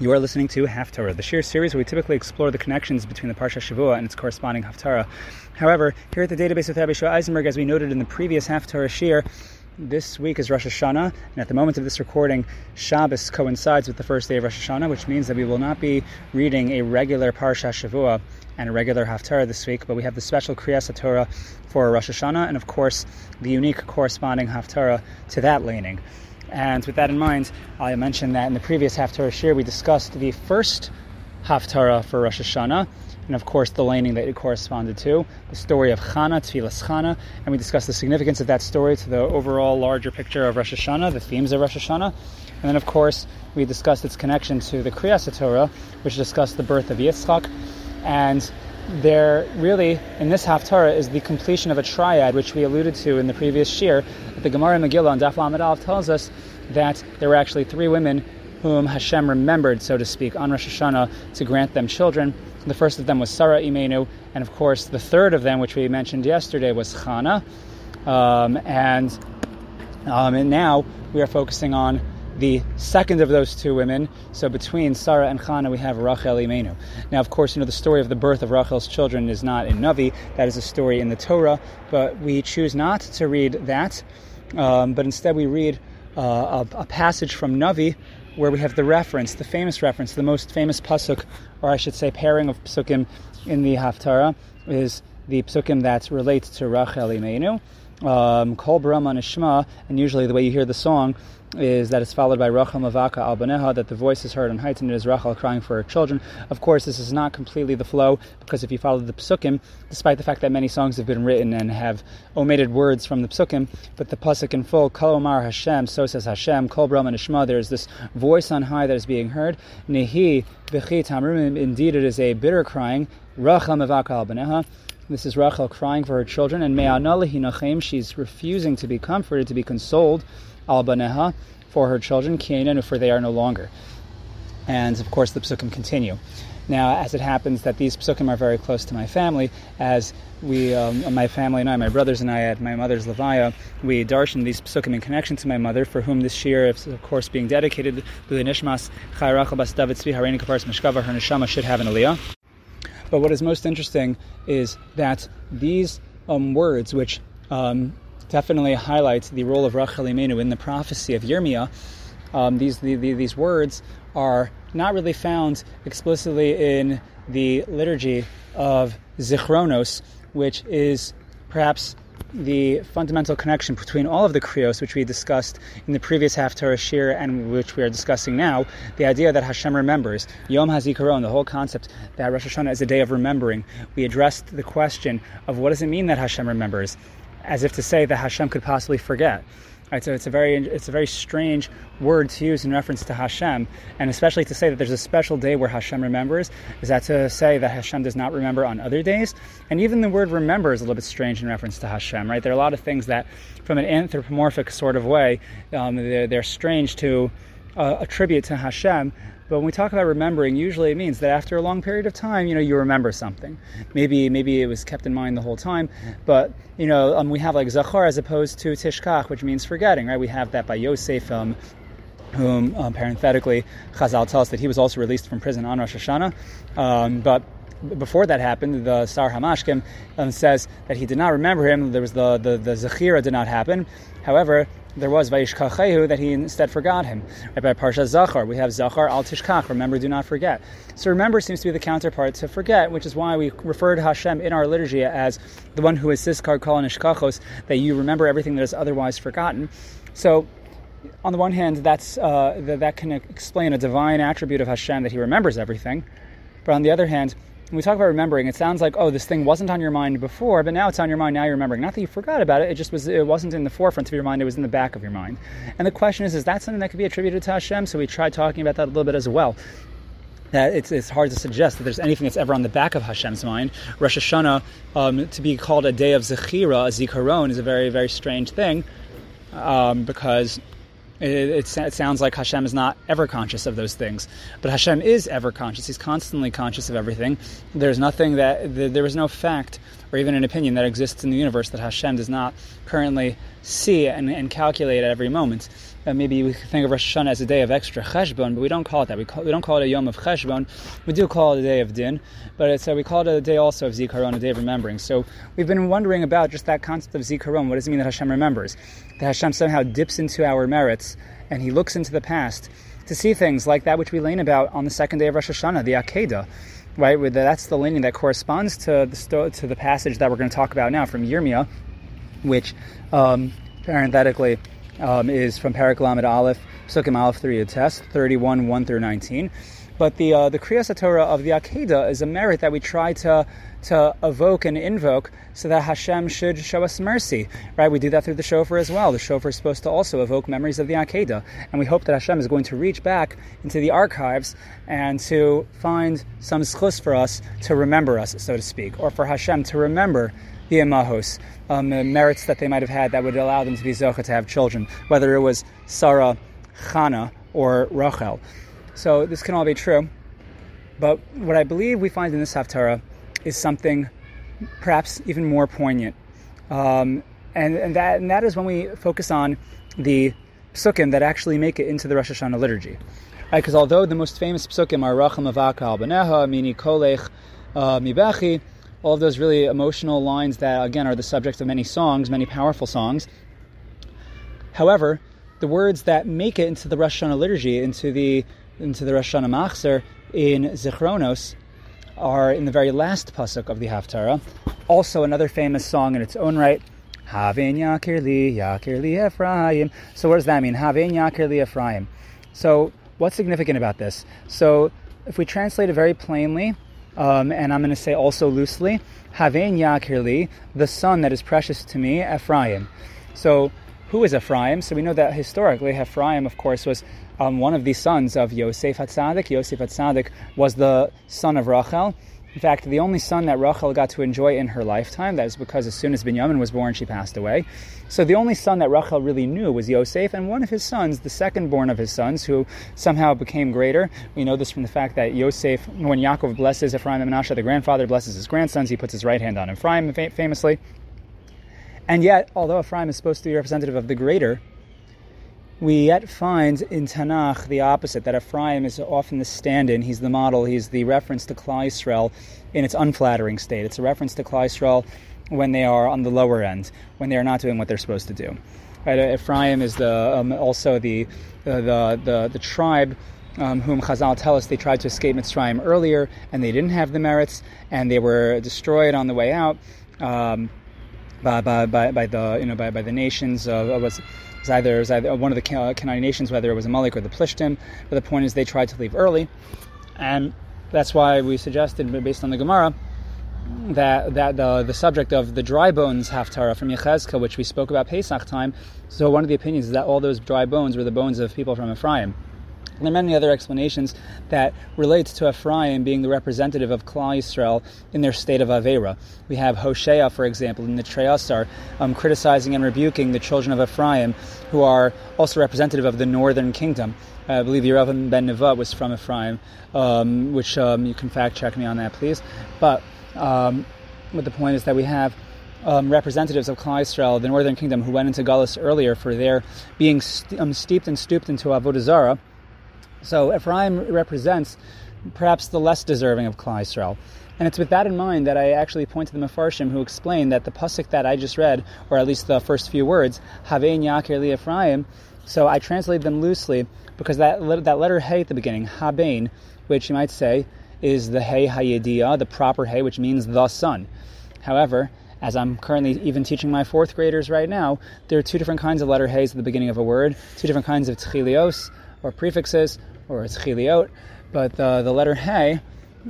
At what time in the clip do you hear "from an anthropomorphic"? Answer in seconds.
203.64-204.70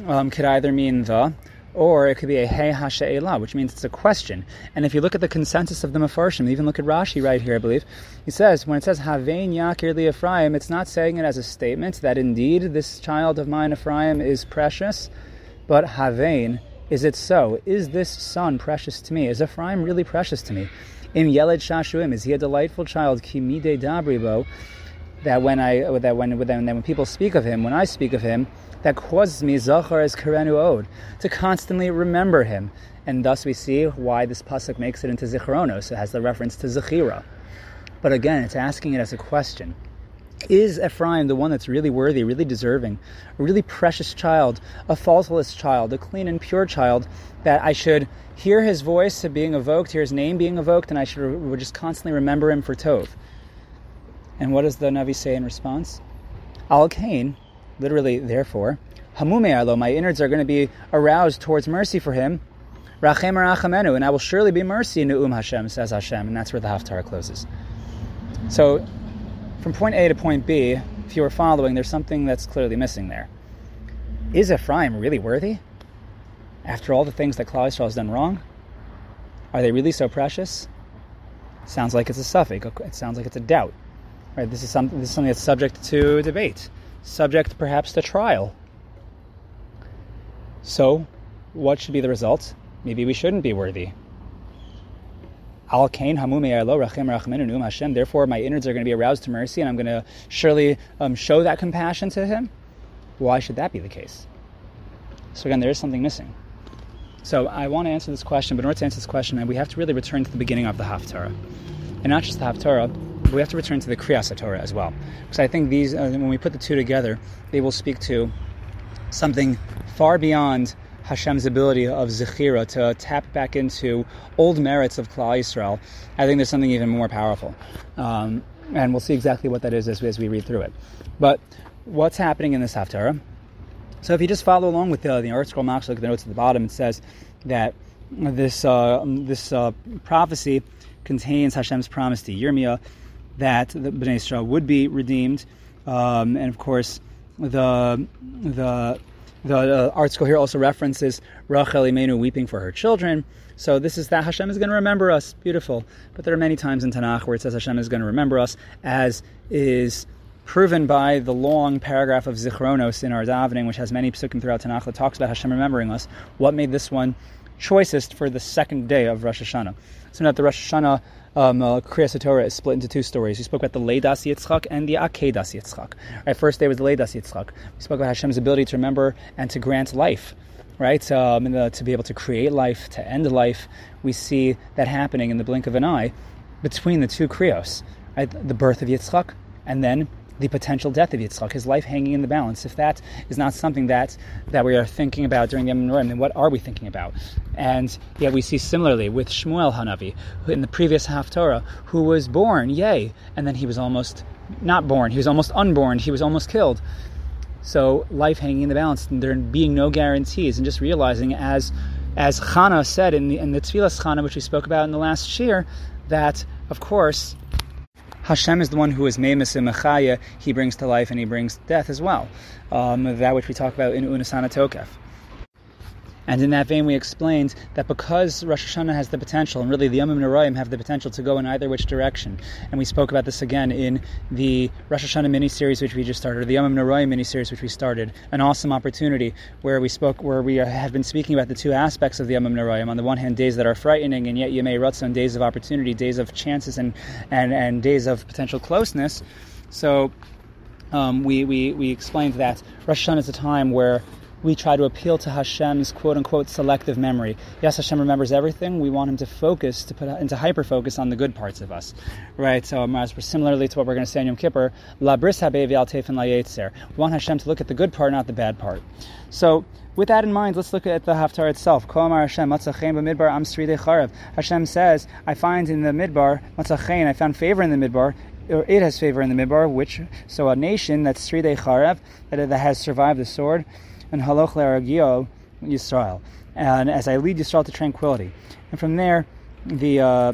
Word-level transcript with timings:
um, 0.07 0.31
could 0.31 0.45
either 0.45 0.73
mean 0.73 1.05
the, 1.05 1.33
or 1.75 2.09
it 2.09 2.17
could 2.17 2.29
be 2.29 2.39
a 2.39 2.47
hey 2.47 2.73
hashe'ela, 2.73 3.41
which 3.41 3.55
means 3.55 3.73
it's 3.73 3.85
a 3.85 3.89
question. 3.89 4.45
And 4.75 4.85
if 4.85 4.95
you 4.95 5.01
look 5.01 5.15
at 5.15 5.21
the 5.21 5.29
consensus 5.29 5.85
of 5.85 5.93
the 5.93 5.99
Mefarshim, 5.99 6.49
even 6.49 6.67
look 6.67 6.79
at 6.79 6.85
Rashi 6.85 7.23
right 7.23 7.41
here, 7.41 7.55
I 7.55 7.59
believe, 7.59 7.85
he 8.25 8.31
says, 8.31 8.67
when 8.67 8.79
it 8.79 8.85
says 8.85 9.01
Havein 9.01 9.51
Yakir 9.51 9.95
li 9.95 10.09
Ephraim, 10.09 10.55
it's 10.55 10.71
not 10.71 10.89
saying 10.89 11.19
it 11.19 11.25
as 11.25 11.37
a 11.37 11.43
statement 11.43 12.01
that 12.01 12.19
indeed 12.19 12.73
this 12.73 12.99
child 12.99 13.39
of 13.39 13.49
mine, 13.49 13.73
Ephraim, 13.73 14.21
is 14.21 14.45
precious, 14.45 15.09
but 15.67 15.85
Havein, 15.85 16.61
is 16.91 17.05
it 17.05 17.15
so? 17.15 17.61
Is 17.67 17.91
this 17.91 18.09
son 18.09 18.59
precious 18.59 19.03
to 19.03 19.15
me? 19.15 19.29
Is 19.29 19.43
Ephraim 19.43 19.83
really 19.83 20.05
precious 20.05 20.43
to 20.43 20.53
me? 20.53 20.69
Im 21.15 21.29
Yeled 21.29 21.61
Shashuim, 21.61 22.13
is 22.13 22.25
he 22.25 22.33
a 22.33 22.39
delightful 22.39 22.85
child? 22.85 23.23
Kimide 23.23 23.81
Dabribo, 23.81 24.47
that 25.25 25.43
when 25.43 25.59
I 25.59 25.99
that 25.99 26.17
when 26.17 26.39
that 26.39 26.63
when 26.65 26.83
people 26.83 27.07
speak 27.07 27.35
of 27.35 27.45
him, 27.45 27.63
when 27.65 27.73
I 27.73 27.85
speak 27.85 28.13
of 28.13 28.23
him, 28.23 28.47
that 28.83 28.97
causes 28.97 29.43
me 29.43 29.59
zachar 29.59 30.01
as 30.01 30.15
karenu 30.15 30.57
od 30.57 30.87
to 31.21 31.29
constantly 31.29 31.91
remember 31.91 32.45
him, 32.45 32.71
and 33.07 33.25
thus 33.25 33.45
we 33.45 33.53
see 33.53 33.85
why 33.85 34.27
this 34.27 34.43
pasuk 34.43 34.79
makes 34.79 35.05
it 35.05 35.11
into 35.11 35.25
zichronos. 35.25 35.91
It 35.91 35.97
has 35.97 36.13
the 36.13 36.21
reference 36.21 36.57
to 36.57 36.67
zechira. 36.67 37.25
But 38.01 38.13
again, 38.13 38.45
it's 38.45 38.55
asking 38.55 38.95
it 38.95 39.01
as 39.01 39.13
a 39.13 39.17
question. 39.17 39.75
Is 40.49 40.79
Ephraim 40.79 41.27
the 41.27 41.35
one 41.35 41.51
that's 41.51 41.67
really 41.67 41.91
worthy, 41.91 42.23
really 42.23 42.45
deserving, 42.45 43.01
a 43.39 43.43
really 43.43 43.63
precious 43.63 44.15
child, 44.15 44.61
a 44.89 44.95
faultless 44.95 45.53
child, 45.53 45.93
a 45.93 45.99
clean 45.99 46.29
and 46.29 46.41
pure 46.41 46.65
child 46.65 47.09
that 47.43 47.61
I 47.63 47.73
should 47.73 48.07
hear 48.37 48.63
his 48.63 48.83
voice 48.83 49.25
being 49.25 49.55
evoked, 49.55 49.91
hear 49.91 50.01
his 50.01 50.13
name 50.13 50.39
being 50.39 50.57
evoked, 50.57 50.91
and 50.91 50.99
I 50.99 51.03
should 51.03 51.59
just 51.59 51.75
constantly 51.75 52.13
remember 52.13 52.53
him 52.53 52.63
for 52.63 52.77
Tov? 52.77 53.09
And 54.41 54.53
what 54.53 54.63
does 54.63 54.77
the 54.77 54.87
Navi 54.87 55.15
say 55.15 55.35
in 55.35 55.45
response? 55.45 56.01
Al 56.71 56.89
Kain, 56.89 57.37
literally, 57.81 58.19
therefore, 58.19 58.79
Hamume 59.17 59.51
alo, 59.51 59.75
my 59.75 59.93
innards 59.93 60.21
are 60.21 60.29
going 60.29 60.39
to 60.39 60.45
be 60.45 60.69
aroused 60.93 61.41
towards 61.41 61.67
mercy 61.67 61.99
for 61.99 62.13
him. 62.13 62.41
Rachem 63.01 63.35
rachamenu, 63.35 63.95
and 63.95 64.05
I 64.05 64.11
will 64.11 64.19
surely 64.19 64.51
be 64.51 64.63
mercy 64.63 65.03
in 65.03 65.11
Um 65.11 65.33
Hashem, 65.33 65.69
says 65.69 65.91
Hashem, 65.91 66.29
and 66.29 66.37
that's 66.37 66.53
where 66.53 66.61
the 66.61 66.69
Haftarah 66.69 67.05
closes. 67.05 67.47
So, 68.49 68.85
from 69.61 69.73
point 69.73 69.95
A 69.95 70.09
to 70.09 70.15
point 70.15 70.47
B, 70.47 70.79
if 71.07 71.17
you 71.17 71.23
were 71.23 71.31
following, 71.31 71.75
there's 71.75 71.89
something 71.89 72.27
that's 72.27 72.47
clearly 72.47 72.77
missing 72.77 73.09
there. 73.09 73.29
Is 74.33 74.53
Ephraim 74.53 74.97
really 74.97 75.19
worthy? 75.19 75.59
After 76.65 76.93
all 76.93 77.05
the 77.05 77.13
things 77.13 77.37
that 77.37 77.47
Klal 77.47 77.69
Yisrael 77.69 77.85
has 77.85 77.95
done 77.95 78.11
wrong? 78.11 78.41
Are 79.53 79.63
they 79.63 79.73
really 79.73 79.93
so 79.93 80.09
precious? 80.09 80.69
Sounds 81.67 81.95
like 81.95 82.11
it's 82.11 82.19
a 82.19 82.25
suffix. 82.25 82.67
It 82.67 82.95
sounds 82.95 83.17
like 83.17 83.27
it's 83.27 83.37
a 83.37 83.41
doubt. 83.41 83.73
Right? 84.37 84.51
This 84.51 84.63
is 84.63 84.71
something. 84.71 85.01
This 85.01 85.11
is 85.11 85.15
something 85.15 85.29
that's 85.29 85.43
subject 85.43 85.83
to 85.85 86.23
debate, 86.23 86.69
subject 87.03 87.59
perhaps 87.59 87.93
to 87.93 88.03
trial. 88.03 88.55
So, 90.63 91.07
what 91.55 91.81
should 91.81 91.93
be 91.93 92.01
the 92.01 92.09
result? 92.09 92.55
Maybe 92.85 93.05
we 93.05 93.15
shouldn't 93.15 93.43
be 93.43 93.53
worthy. 93.53 93.91
Al 95.71 95.89
Kain 95.89 96.17
Hamu 96.17 96.41
Rachem 96.41 97.63
Hashem. 97.63 97.93
Therefore, 97.93 98.27
my 98.27 98.41
innards 98.41 98.67
are 98.67 98.73
going 98.73 98.85
to 98.85 98.89
be 98.89 98.95
aroused 98.95 99.25
to 99.25 99.31
mercy, 99.31 99.61
and 99.61 99.69
I'm 99.69 99.77
going 99.77 99.87
to 99.87 100.05
surely 100.29 100.79
um, 101.01 101.15
show 101.15 101.43
that 101.43 101.59
compassion 101.59 102.09
to 102.11 102.27
Him. 102.27 102.49
Why 103.19 103.39
should 103.39 103.57
that 103.57 103.73
be 103.73 103.79
the 103.79 103.89
case? 103.89 104.27
So 105.35 105.49
again, 105.49 105.61
there 105.61 105.71
is 105.71 105.79
something 105.79 106.03
missing. 106.03 106.35
So 107.23 107.47
I 107.47 107.69
want 107.69 107.87
to 107.87 107.91
answer 107.91 108.11
this 108.11 108.23
question, 108.23 108.57
but 108.57 108.63
in 108.63 108.67
order 108.67 108.79
to 108.79 108.85
answer 108.85 108.97
this 108.97 109.07
question, 109.07 109.45
we 109.47 109.57
have 109.57 109.69
to 109.69 109.77
really 109.77 109.93
return 109.93 110.25
to 110.25 110.31
the 110.31 110.39
beginning 110.39 110.67
of 110.67 110.79
the 110.79 110.85
Haftarah, 110.85 111.35
and 112.03 112.07
not 112.07 112.23
just 112.23 112.39
the 112.39 112.47
Haftarah, 112.47 112.91
but 113.29 113.35
we 113.35 113.43
have 113.43 113.51
to 113.51 113.57
return 113.57 113.79
to 113.81 113.89
the 113.89 113.97
Kriyas 113.97 114.35
Torah 114.37 114.61
as 114.61 114.73
well, 114.73 114.93
because 115.23 115.39
I 115.39 115.47
think 115.47 115.69
these, 115.69 115.95
uh, 115.95 116.09
when 116.11 116.29
we 116.29 116.39
put 116.39 116.53
the 116.53 116.59
two 116.59 116.77
together, 116.77 117.19
they 117.51 117.61
will 117.61 117.73
speak 117.73 117.99
to 118.01 118.33
something 119.11 119.59
far 119.97 120.17
beyond 120.17 120.75
Hashem's 121.03 121.45
ability 121.45 121.87
of 121.87 122.09
Zechira 122.09 122.67
to 122.69 122.95
tap 122.95 123.31
back 123.33 123.55
into 123.55 124.07
old 124.39 124.59
merits 124.59 124.99
of 124.99 125.11
Klal 125.11 125.39
Yisrael, 125.39 125.79
I 126.17 126.27
think 126.27 126.39
there's 126.39 126.49
something 126.49 126.71
even 126.71 126.89
more 126.89 127.09
powerful. 127.09 127.55
Um, 127.97 128.43
and 128.75 128.93
we'll 128.93 129.01
see 129.01 129.15
exactly 129.15 129.49
what 129.49 129.63
that 129.63 129.73
is 129.73 129.89
as, 129.89 130.03
as 130.03 130.19
we 130.19 130.29
read 130.29 130.45
through 130.45 130.63
it. 130.63 130.73
But 131.21 131.41
what's 131.85 132.17
happening 132.17 132.53
in 132.53 132.61
this 132.61 132.75
Haftarah? 132.75 133.21
So 134.03 134.15
if 134.15 134.21
you 134.21 134.27
just 134.27 134.45
follow 134.45 134.69
along 134.69 134.91
with 134.91 135.03
the, 135.03 135.21
the 135.21 135.29
ArtScroll 135.29 135.65
Max, 135.65 135.89
look 135.89 135.99
at 135.99 136.03
the 136.03 136.09
notes 136.09 136.23
at 136.23 136.29
the 136.29 136.35
bottom, 136.35 136.65
it 136.65 136.71
says 136.71 137.03
that 137.47 137.75
this, 138.11 138.65
uh, 138.65 139.03
this 139.07 139.53
uh, 139.53 139.73
prophecy 140.05 140.63
contains 141.05 141.55
Hashem's 141.55 141.89
promise 141.89 142.23
to 142.23 142.35
Yirmiyah 142.35 142.79
that 143.39 143.71
the 143.71 143.91
Bnei 143.91 144.17
Israel 144.17 144.45
would 144.45 144.67
be 144.67 144.89
redeemed. 144.89 145.45
Um, 145.87 146.37
and 146.37 146.49
of 146.49 146.59
course, 146.59 147.01
the 147.39 148.07
the 148.23 149.01
the 149.45 149.57
uh, 149.57 149.99
ArtScroll 149.99 150.27
here 150.27 150.37
also 150.37 150.59
references 150.59 151.21
Rachel 151.49 151.85
Imenu 151.85 152.19
weeping 152.19 152.47
for 152.47 152.61
her 152.61 152.73
children. 152.73 153.25
So 153.57 153.79
this 153.79 153.99
is 153.99 154.09
that 154.09 154.25
Hashem 154.25 154.51
is 154.51 154.59
going 154.59 154.69
to 154.69 154.75
remember 154.77 155.11
us. 155.11 155.33
Beautiful. 155.43 155.85
But 156.15 156.25
there 156.25 156.35
are 156.35 156.39
many 156.39 156.57
times 156.57 156.85
in 156.85 156.93
Tanakh 156.93 157.23
where 157.23 157.35
it 157.35 157.43
says 157.43 157.55
Hashem 157.55 157.79
is 157.79 157.89
going 157.89 158.01
to 158.01 158.07
remember 158.07 158.39
us, 158.39 158.57
as 158.85 159.23
is 159.51 160.07
proven 160.45 160.87
by 160.87 161.19
the 161.19 161.35
long 161.35 161.81
paragraph 161.81 162.27
of 162.27 162.37
Zichronos 162.37 163.03
in 163.03 163.13
our 163.13 163.25
davening, 163.25 163.67
which 163.67 163.77
has 163.77 163.93
many 163.93 164.11
psukim 164.11 164.41
throughout 164.41 164.63
Tanakh 164.63 164.85
that 164.85 164.95
talks 164.95 165.19
about 165.19 165.29
Hashem 165.29 165.53
remembering 165.53 165.91
us. 165.91 166.09
What 166.39 166.55
made 166.55 166.73
this 166.73 166.91
one 166.91 167.15
choicest 167.59 168.15
for 168.15 168.31
the 168.31 168.41
second 168.41 168.89
day 168.89 169.07
of 169.07 169.25
Rosh 169.25 169.43
Hashanah? 169.43 169.75
So 170.13 170.25
that 170.25 170.37
the 170.37 170.43
Rosh 170.43 170.73
Hashanah 170.73 171.03
um, 171.39 171.63
uh, 171.63 171.81
Kriyas 171.81 172.19
Torah 172.19 172.45
is 172.45 172.53
split 172.53 172.75
into 172.75 172.89
two 172.89 173.05
stories. 173.05 173.39
We 173.39 173.45
spoke 173.45 173.63
about 173.63 173.73
the 173.73 173.81
Leidas 173.81 174.27
Yitzchak 174.27 174.67
and 174.73 174.89
the 174.89 174.95
Akedas 174.95 175.55
Yitzchak. 175.55 175.93
Right, 176.27 176.37
first 176.37 176.59
day 176.59 176.67
was 176.67 176.79
the 176.79 176.83
Leidas 176.83 177.15
Yitzchak. 177.15 177.51
We 177.77 177.81
spoke 177.81 178.01
about 178.01 178.09
Hashem's 178.09 178.37
ability 178.37 178.65
to 178.67 178.77
remember 178.77 179.15
and 179.37 179.49
to 179.51 179.61
grant 179.61 179.95
life, 179.95 180.35
right? 180.81 181.11
Um, 181.13 181.47
and 181.47 181.55
the, 181.55 181.71
to 181.71 181.85
be 181.85 181.93
able 181.93 182.03
to 182.03 182.15
create 182.15 182.51
life, 182.51 182.89
to 182.91 183.07
end 183.07 183.31
life. 183.31 183.69
We 184.03 184.13
see 184.13 184.57
that 184.75 184.89
happening 184.89 185.31
in 185.31 185.37
the 185.37 185.45
blink 185.45 185.69
of 185.69 185.77
an 185.77 185.85
eye 185.85 186.13
between 186.65 186.99
the 187.01 187.07
two 187.07 187.29
Kriyos, 187.29 187.85
right? 188.17 188.29
The 188.29 188.55
birth 188.55 188.83
of 188.83 188.89
Yitzchak 188.89 189.33
and 189.65 189.85
then 189.85 190.09
the 190.39 190.49
potential 190.49 190.91
death 190.91 191.13
of 191.15 191.21
Yitzchak, 191.21 191.53
his 191.53 191.67
life 191.67 191.85
hanging 191.85 192.13
in 192.13 192.23
the 192.23 192.29
balance. 192.29 192.65
If 192.65 192.77
that 192.77 193.01
is 193.29 193.39
not 193.39 193.55
something 193.55 193.89
that, 193.89 194.17
that 194.49 194.65
we 194.65 194.77
are 194.77 194.87
thinking 194.87 195.25
about 195.25 195.51
during 195.51 195.67
the 195.67 195.71
Yom 195.71 195.89
then 195.89 196.19
what 196.19 196.35
are 196.37 196.51
we 196.51 196.59
thinking 196.59 196.89
about? 196.89 197.15
And 197.57 197.97
yet 198.19 198.33
we 198.33 198.41
see 198.41 198.59
similarly 198.59 199.09
with 199.09 199.29
Shmuel 199.29 199.75
Hanavi, 199.75 200.15
in 200.47 200.61
the 200.61 200.69
previous 200.69 201.07
Haftorah, 201.07 201.63
who 201.87 202.03
was 202.03 202.29
born, 202.29 202.71
yay, 202.71 203.13
and 203.37 203.47
then 203.47 203.55
he 203.55 203.67
was 203.67 203.79
almost 203.79 204.25
not 204.63 204.87
born, 204.89 205.11
he 205.11 205.17
was 205.17 205.27
almost 205.27 205.51
unborn, 205.55 205.99
he 205.99 206.11
was 206.11 206.23
almost 206.23 206.49
killed. 206.49 206.81
So 207.63 208.07
life 208.11 208.39
hanging 208.39 208.63
in 208.63 208.69
the 208.69 208.75
balance, 208.75 209.09
and 209.09 209.23
there 209.23 209.35
being 209.35 209.75
no 209.75 209.91
guarantees, 209.91 210.59
and 210.59 210.65
just 210.65 210.81
realizing 210.81 211.35
as 211.35 211.73
as 212.17 212.41
Chana 212.41 212.87
said 212.87 213.15
in 213.15 213.29
the 213.29 213.39
in 213.39 213.53
the 213.53 213.61
Tfilas 213.61 214.01
Chana, 214.01 214.23
which 214.23 214.35
we 214.35 214.41
spoke 214.41 214.67
about 214.67 214.85
in 214.85 214.91
the 214.91 214.99
last 214.99 215.39
year, 215.39 215.67
that 216.09 216.45
of 216.71 216.81
course 216.81 217.37
Hashem 218.29 218.61
is 218.61 218.69
the 218.69 218.77
one 218.77 218.91
who 218.91 219.07
is 219.07 219.19
Memes 219.19 219.57
and 219.57 219.67
Mechaya. 219.67 220.19
He 220.39 220.53
brings 220.53 220.77
to 220.77 220.87
life 220.87 221.11
and 221.11 221.19
he 221.19 221.25
brings 221.25 221.57
death 221.67 221.89
as 221.89 222.03
well. 222.03 222.29
Um, 222.71 223.05
that 223.05 223.35
which 223.35 223.49
we 223.49 223.55
talk 223.55 223.73
about 223.73 223.95
in 223.95 224.05
Unasana 224.05 224.53
Tokef. 224.53 224.87
And 226.29 226.43
in 226.43 226.51
that 226.51 226.67
vein, 226.67 226.85
we 226.85 226.95
explained 226.95 227.55
that 227.73 227.89
because 227.89 228.45
Rosh 228.45 228.77
Hashanah 228.77 228.95
has 228.95 229.09
the 229.09 229.17
potential, 229.17 229.63
and 229.63 229.71
really 229.71 229.89
the 229.89 229.97
Yom 229.97 230.11
Noraim 230.11 230.55
have 230.57 230.69
the 230.69 230.77
potential 230.77 231.11
to 231.11 231.23
go 231.23 231.39
in 231.39 231.47
either 231.47 231.71
which 231.71 231.87
direction. 231.87 232.39
And 232.71 232.79
we 232.79 232.85
spoke 232.85 233.11
about 233.11 233.25
this 233.25 233.41
again 233.41 233.73
in 233.73 234.03
the 234.31 234.71
Rosh 234.91 235.07
Hashanah 235.07 235.31
mini 235.31 235.49
series, 235.49 235.81
which 235.81 235.95
we 235.95 236.05
just 236.05 236.21
started, 236.21 236.41
or 236.41 236.45
the 236.45 236.53
Yom 236.53 236.75
Noraim 236.75 237.09
mini 237.09 237.25
series, 237.25 237.51
which 237.51 237.63
we 237.63 237.69
started. 237.69 238.13
An 238.31 238.43
awesome 238.43 238.75
opportunity 238.75 239.33
where 239.63 239.81
we 239.81 239.89
spoke, 239.89 240.23
where 240.23 240.43
we 240.43 240.57
have 240.57 240.93
been 240.93 241.03
speaking 241.03 241.35
about 241.35 241.49
the 241.49 241.55
two 241.55 241.73
aspects 241.73 242.21
of 242.21 242.27
the 242.27 242.35
Yom 242.35 242.45
Noraim. 242.45 242.91
On 242.91 242.99
the 242.99 243.03
one 243.03 243.17
hand, 243.17 243.39
days 243.39 243.57
that 243.57 243.65
are 243.65 243.75
frightening, 243.75 244.27
and 244.27 244.37
yet 244.37 244.51
Yemei 244.51 244.79
Ratzon, 244.79 245.15
days 245.15 245.35
of 245.35 245.41
opportunity, 245.41 245.95
days 245.95 246.19
of 246.19 246.35
chances, 246.35 246.77
and 246.77 246.93
and 247.31 247.55
and 247.55 247.83
days 247.83 248.07
of 248.07 248.27
potential 248.29 248.61
closeness. 248.61 249.23
So. 249.71 250.13
Um, 250.91 251.23
we, 251.23 251.45
we, 251.45 251.75
we 251.75 251.91
explained 251.91 252.33
that 252.37 252.63
Rosh 252.87 253.07
Hashanah 253.07 253.19
is 253.19 253.29
a 253.29 253.33
time 253.33 253.73
where 253.73 254.03
we 254.43 254.55
try 254.55 254.77
to 254.77 254.85
appeal 254.85 255.19
to 255.19 255.31
Hashem's 255.31 255.93
quote 255.93 256.17
unquote 256.17 256.49
selective 256.49 256.97
memory. 256.97 257.37
Yes, 257.63 257.77
Hashem 257.77 257.99
remembers 257.99 258.33
everything. 258.33 258.81
We 258.81 258.91
want 258.91 259.11
Him 259.11 259.17
to 259.19 259.27
focus, 259.27 259.85
to 259.85 259.95
put 259.95 260.09
into 260.21 260.37
hyper 260.37 260.65
focus 260.65 260.99
on 260.99 261.09
the 261.09 261.17
good 261.17 261.35
parts 261.35 261.61
of 261.61 261.73
us, 261.73 261.95
right? 262.37 262.65
So, 262.65 262.83
um, 262.83 262.95
as 262.97 263.13
similarly 263.25 263.69
to 263.69 263.79
what 263.79 263.87
we're 263.87 263.95
going 263.95 264.07
to 264.07 264.11
say 264.11 264.21
in 264.21 264.27
Yom 264.27 264.37
Kippur, 264.37 264.73
La 265.01 265.17
bris 265.17 265.41
habevi 265.41 265.73
al 265.73 265.87
tefen 265.87 266.15
la 266.15 266.23
We 266.23 266.97
want 266.97 267.13
Hashem 267.13 267.39
to 267.39 267.49
look 267.49 267.61
at 267.61 267.69
the 267.69 267.75
good 267.75 267.93
part, 267.93 268.13
not 268.13 268.27
the 268.27 268.33
bad 268.33 268.59
part. 268.59 268.83
So, 269.31 269.65
with 269.97 270.09
that 270.09 270.23
in 270.23 270.33
mind, 270.33 270.55
let's 270.55 270.73
look 270.73 270.87
at 270.87 271.05
the 271.05 271.15
Haftar 271.15 271.51
itself. 271.51 271.85
Hashem 274.37 274.67
says, 274.67 275.09
I 275.27 275.35
find 275.35 275.69
in 275.69 275.83
the 275.83 275.91
Midbar, 275.91 276.41
I 276.57 277.13
found 277.13 277.37
favor 277.37 277.63
in 277.65 277.81
the 277.81 277.89
Midbar, 277.89 278.15
or 278.49 278.65
it 278.69 278.83
has 278.83 278.97
favor 278.97 279.21
in 279.21 279.29
the 279.29 279.35
Midbar, 279.35 279.69
which, 279.69 280.01
so 280.29 280.49
a 280.51 280.55
nation 280.55 281.03
that's 281.03 281.29
Sridei 281.29 281.59
Charev, 281.59 281.99
that, 282.31 282.49
that 282.49 282.59
has 282.59 282.79
survived 282.79 283.19
the 283.19 283.25
sword, 283.25 283.65
and 284.13 284.23
haloch 284.23 284.53
le'aragio 284.53 285.27
Yisrael, 285.63 286.21
and 286.55 286.91
as 286.91 287.09
I 287.09 287.17
lead 287.17 287.39
Yisrael 287.39 287.65
to 287.65 287.73
tranquility. 287.73 288.33
And 288.71 288.79
from 288.79 288.97
there, 288.97 289.27
the 289.67 290.01
uh, 290.01 290.33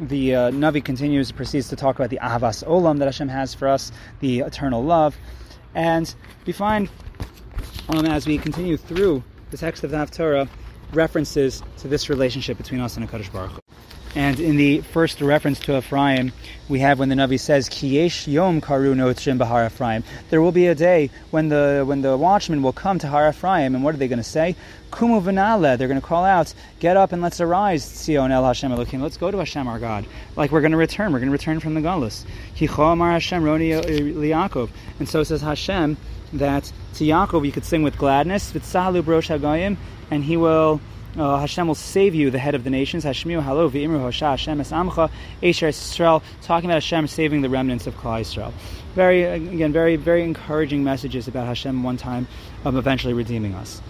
the 0.00 0.34
uh, 0.34 0.50
Navi 0.50 0.84
continues, 0.84 1.32
proceeds 1.32 1.68
to 1.68 1.76
talk 1.76 1.96
about 1.96 2.10
the 2.10 2.18
Avas 2.22 2.64
Olam 2.64 2.98
that 2.98 3.06
Hashem 3.06 3.28
has 3.28 3.54
for 3.54 3.68
us, 3.68 3.90
the 4.20 4.40
eternal 4.40 4.82
love, 4.82 5.16
and 5.74 6.14
we 6.46 6.52
find 6.52 6.88
um, 7.88 8.06
as 8.06 8.26
we 8.26 8.38
continue 8.38 8.76
through 8.76 9.22
the 9.50 9.56
text 9.56 9.84
of 9.84 9.90
the 9.90 9.96
Haftarah 9.96 10.48
references 10.92 11.62
to 11.78 11.88
this 11.88 12.08
relationship 12.08 12.56
between 12.56 12.80
us 12.80 12.96
and 12.96 13.08
Hakadosh 13.08 13.32
Baruch 13.32 13.52
Hu. 13.52 13.60
And 14.16 14.40
in 14.40 14.56
the 14.56 14.80
first 14.80 15.20
reference 15.20 15.60
to 15.60 15.76
Ephraim, 15.76 16.32
we 16.70 16.78
have 16.78 16.98
when 16.98 17.10
the 17.10 17.14
Navi 17.14 17.38
says, 17.38 17.68
"Kiyesh 17.68 18.26
yom 18.26 18.62
karu 18.62 18.94
notzrim 18.94 19.36
bahar 19.36 19.66
Ephraim." 19.66 20.04
There 20.30 20.40
will 20.40 20.52
be 20.52 20.68
a 20.68 20.74
day 20.74 21.10
when 21.32 21.50
the 21.50 21.84
when 21.86 22.00
the 22.00 22.16
watchmen 22.16 22.62
will 22.62 22.72
come 22.72 22.98
to 23.00 23.08
Har 23.08 23.28
Ephraim, 23.28 23.74
and 23.74 23.84
what 23.84 23.94
are 23.94 23.98
they 23.98 24.08
going 24.08 24.16
to 24.16 24.24
say? 24.24 24.56
Kumu 24.90 25.22
v'nale. 25.22 25.76
They're 25.76 25.86
going 25.86 26.00
to 26.00 26.06
call 26.06 26.24
out, 26.24 26.54
"Get 26.80 26.96
up 26.96 27.12
and 27.12 27.20
let's 27.20 27.42
arise, 27.42 27.84
Tzion 27.84 28.30
el 28.30 28.42
Hashem 28.42 28.72
Elokim. 28.72 29.02
Let's 29.02 29.18
go 29.18 29.30
to 29.30 29.36
Hashem 29.36 29.68
our 29.68 29.78
God. 29.78 30.06
Like 30.34 30.50
we're 30.50 30.62
going 30.62 30.72
to 30.72 30.78
return. 30.78 31.12
We're 31.12 31.18
going 31.18 31.28
to 31.28 31.32
return 31.32 31.60
from 31.60 31.74
the 31.74 31.82
Galus. 31.82 32.24
Kicho 32.56 32.90
amar 32.90 33.10
Hashem 33.10 33.42
roni 33.42 33.72
eh, 33.72 34.00
liakov. 34.00 34.70
And 34.98 35.06
so 35.06 35.24
says 35.24 35.42
Hashem 35.42 35.98
that 36.32 36.72
to 36.94 37.04
Yaakov 37.04 37.44
you 37.44 37.52
could 37.52 37.66
sing 37.66 37.82
with 37.82 37.98
gladness, 37.98 38.50
v'tzahalu 38.50 39.02
brosh 39.02 39.38
hagayim, 39.38 39.76
and 40.10 40.24
he 40.24 40.38
will 40.38 40.80
uh, 41.18 41.38
Hashem 41.38 41.66
will 41.66 41.74
save 41.74 42.14
you, 42.14 42.30
the 42.30 42.38
head 42.38 42.54
of 42.54 42.64
the 42.64 42.70
nations. 42.70 43.04
Hashmiu 43.04 43.42
halo 43.42 43.70
v'imru 43.70 43.98
hosha 44.00 44.30
Hashem 44.30 44.60
es 44.60 44.70
amcha 44.70 45.10
Esher 45.42 45.68
Yisrael, 45.68 46.22
talking 46.42 46.68
about 46.68 46.76
Hashem 46.76 47.06
saving 47.06 47.42
the 47.42 47.48
remnants 47.48 47.86
of 47.86 47.94
Klal 47.96 48.20
Yisrael. 48.20 48.52
Very, 48.94 49.24
again, 49.24 49.72
very, 49.72 49.96
very 49.96 50.22
encouraging 50.22 50.84
messages 50.84 51.28
about 51.28 51.46
Hashem 51.46 51.82
one 51.82 51.96
time 51.96 52.26
of 52.64 52.76
eventually 52.76 53.12
redeeming 53.12 53.54
us. 53.54 53.80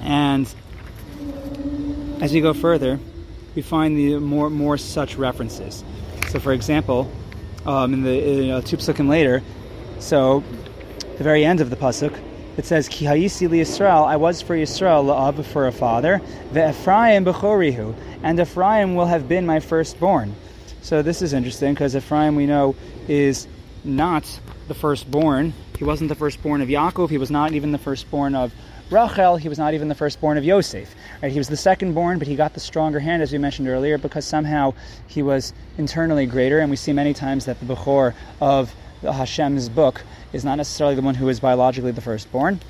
And 0.00 0.52
as 2.20 2.32
we 2.32 2.40
go 2.40 2.52
further, 2.52 2.98
we 3.54 3.62
find 3.62 3.96
the 3.96 4.18
more 4.18 4.50
more 4.50 4.78
such 4.78 5.16
references. 5.16 5.82
So, 6.28 6.38
for 6.38 6.52
example, 6.52 7.10
um, 7.66 7.94
in 7.94 8.02
the 8.02 8.44
in, 8.44 8.50
uh, 8.50 8.60
two 8.60 8.76
psukim 8.76 9.08
later, 9.08 9.42
so 9.98 10.44
the 11.16 11.24
very 11.24 11.44
end 11.44 11.60
of 11.60 11.70
the 11.70 11.76
pasuk, 11.76 12.16
it 12.58 12.66
says, 12.66 12.88
"Ki 12.88 13.06
hayisi 13.06 13.48
li 13.48 13.60
Yisrael, 13.60 14.04
I 14.04 14.16
was 14.16 14.42
for 14.42 14.56
Yisrael 14.56 15.04
la'av 15.06 15.44
for 15.44 15.66
a 15.66 15.72
father, 15.72 16.20
ve'Ephraim 16.52 17.24
b'chorihu, 17.24 17.94
and 18.22 18.38
Ephraim 18.38 18.94
will 18.94 19.06
have 19.06 19.28
been 19.28 19.46
my 19.46 19.60
firstborn." 19.60 20.34
So 20.82 21.00
this 21.00 21.22
is 21.22 21.32
interesting 21.32 21.72
because 21.72 21.94
Ephraim 21.94 22.34
we 22.34 22.46
know 22.46 22.74
is 23.06 23.46
not 23.84 24.40
the 24.66 24.74
firstborn. 24.74 25.54
He 25.78 25.84
wasn't 25.84 26.08
the 26.08 26.14
firstborn 26.14 26.60
of 26.60 26.68
Yaakov. 26.68 27.08
He 27.10 27.18
was 27.18 27.30
not 27.30 27.52
even 27.52 27.72
the 27.72 27.78
firstborn 27.78 28.34
of 28.34 28.52
Rachel, 28.90 29.36
he 29.36 29.48
was 29.48 29.58
not 29.58 29.74
even 29.74 29.88
the 29.88 29.94
firstborn 29.94 30.38
of 30.38 30.44
Yosef. 30.44 30.94
Right? 31.22 31.30
He 31.30 31.38
was 31.38 31.48
the 31.48 31.56
secondborn, 31.56 32.18
but 32.18 32.26
he 32.26 32.34
got 32.34 32.54
the 32.54 32.60
stronger 32.60 32.98
hand, 32.98 33.22
as 33.22 33.32
we 33.32 33.38
mentioned 33.38 33.68
earlier, 33.68 33.98
because 33.98 34.24
somehow 34.24 34.72
he 35.06 35.22
was 35.22 35.52
internally 35.76 36.26
greater. 36.26 36.58
And 36.58 36.70
we 36.70 36.76
see 36.76 36.92
many 36.92 37.12
times 37.12 37.44
that 37.44 37.60
the 37.60 37.66
Bechor 37.74 38.14
of 38.40 38.74
Hashem's 39.02 39.68
book 39.68 40.02
is 40.32 40.44
not 40.44 40.56
necessarily 40.56 40.94
the 40.94 41.02
one 41.02 41.14
who 41.14 41.28
is 41.28 41.40
biologically 41.40 41.92
the 41.92 42.00
firstborn. 42.00 42.60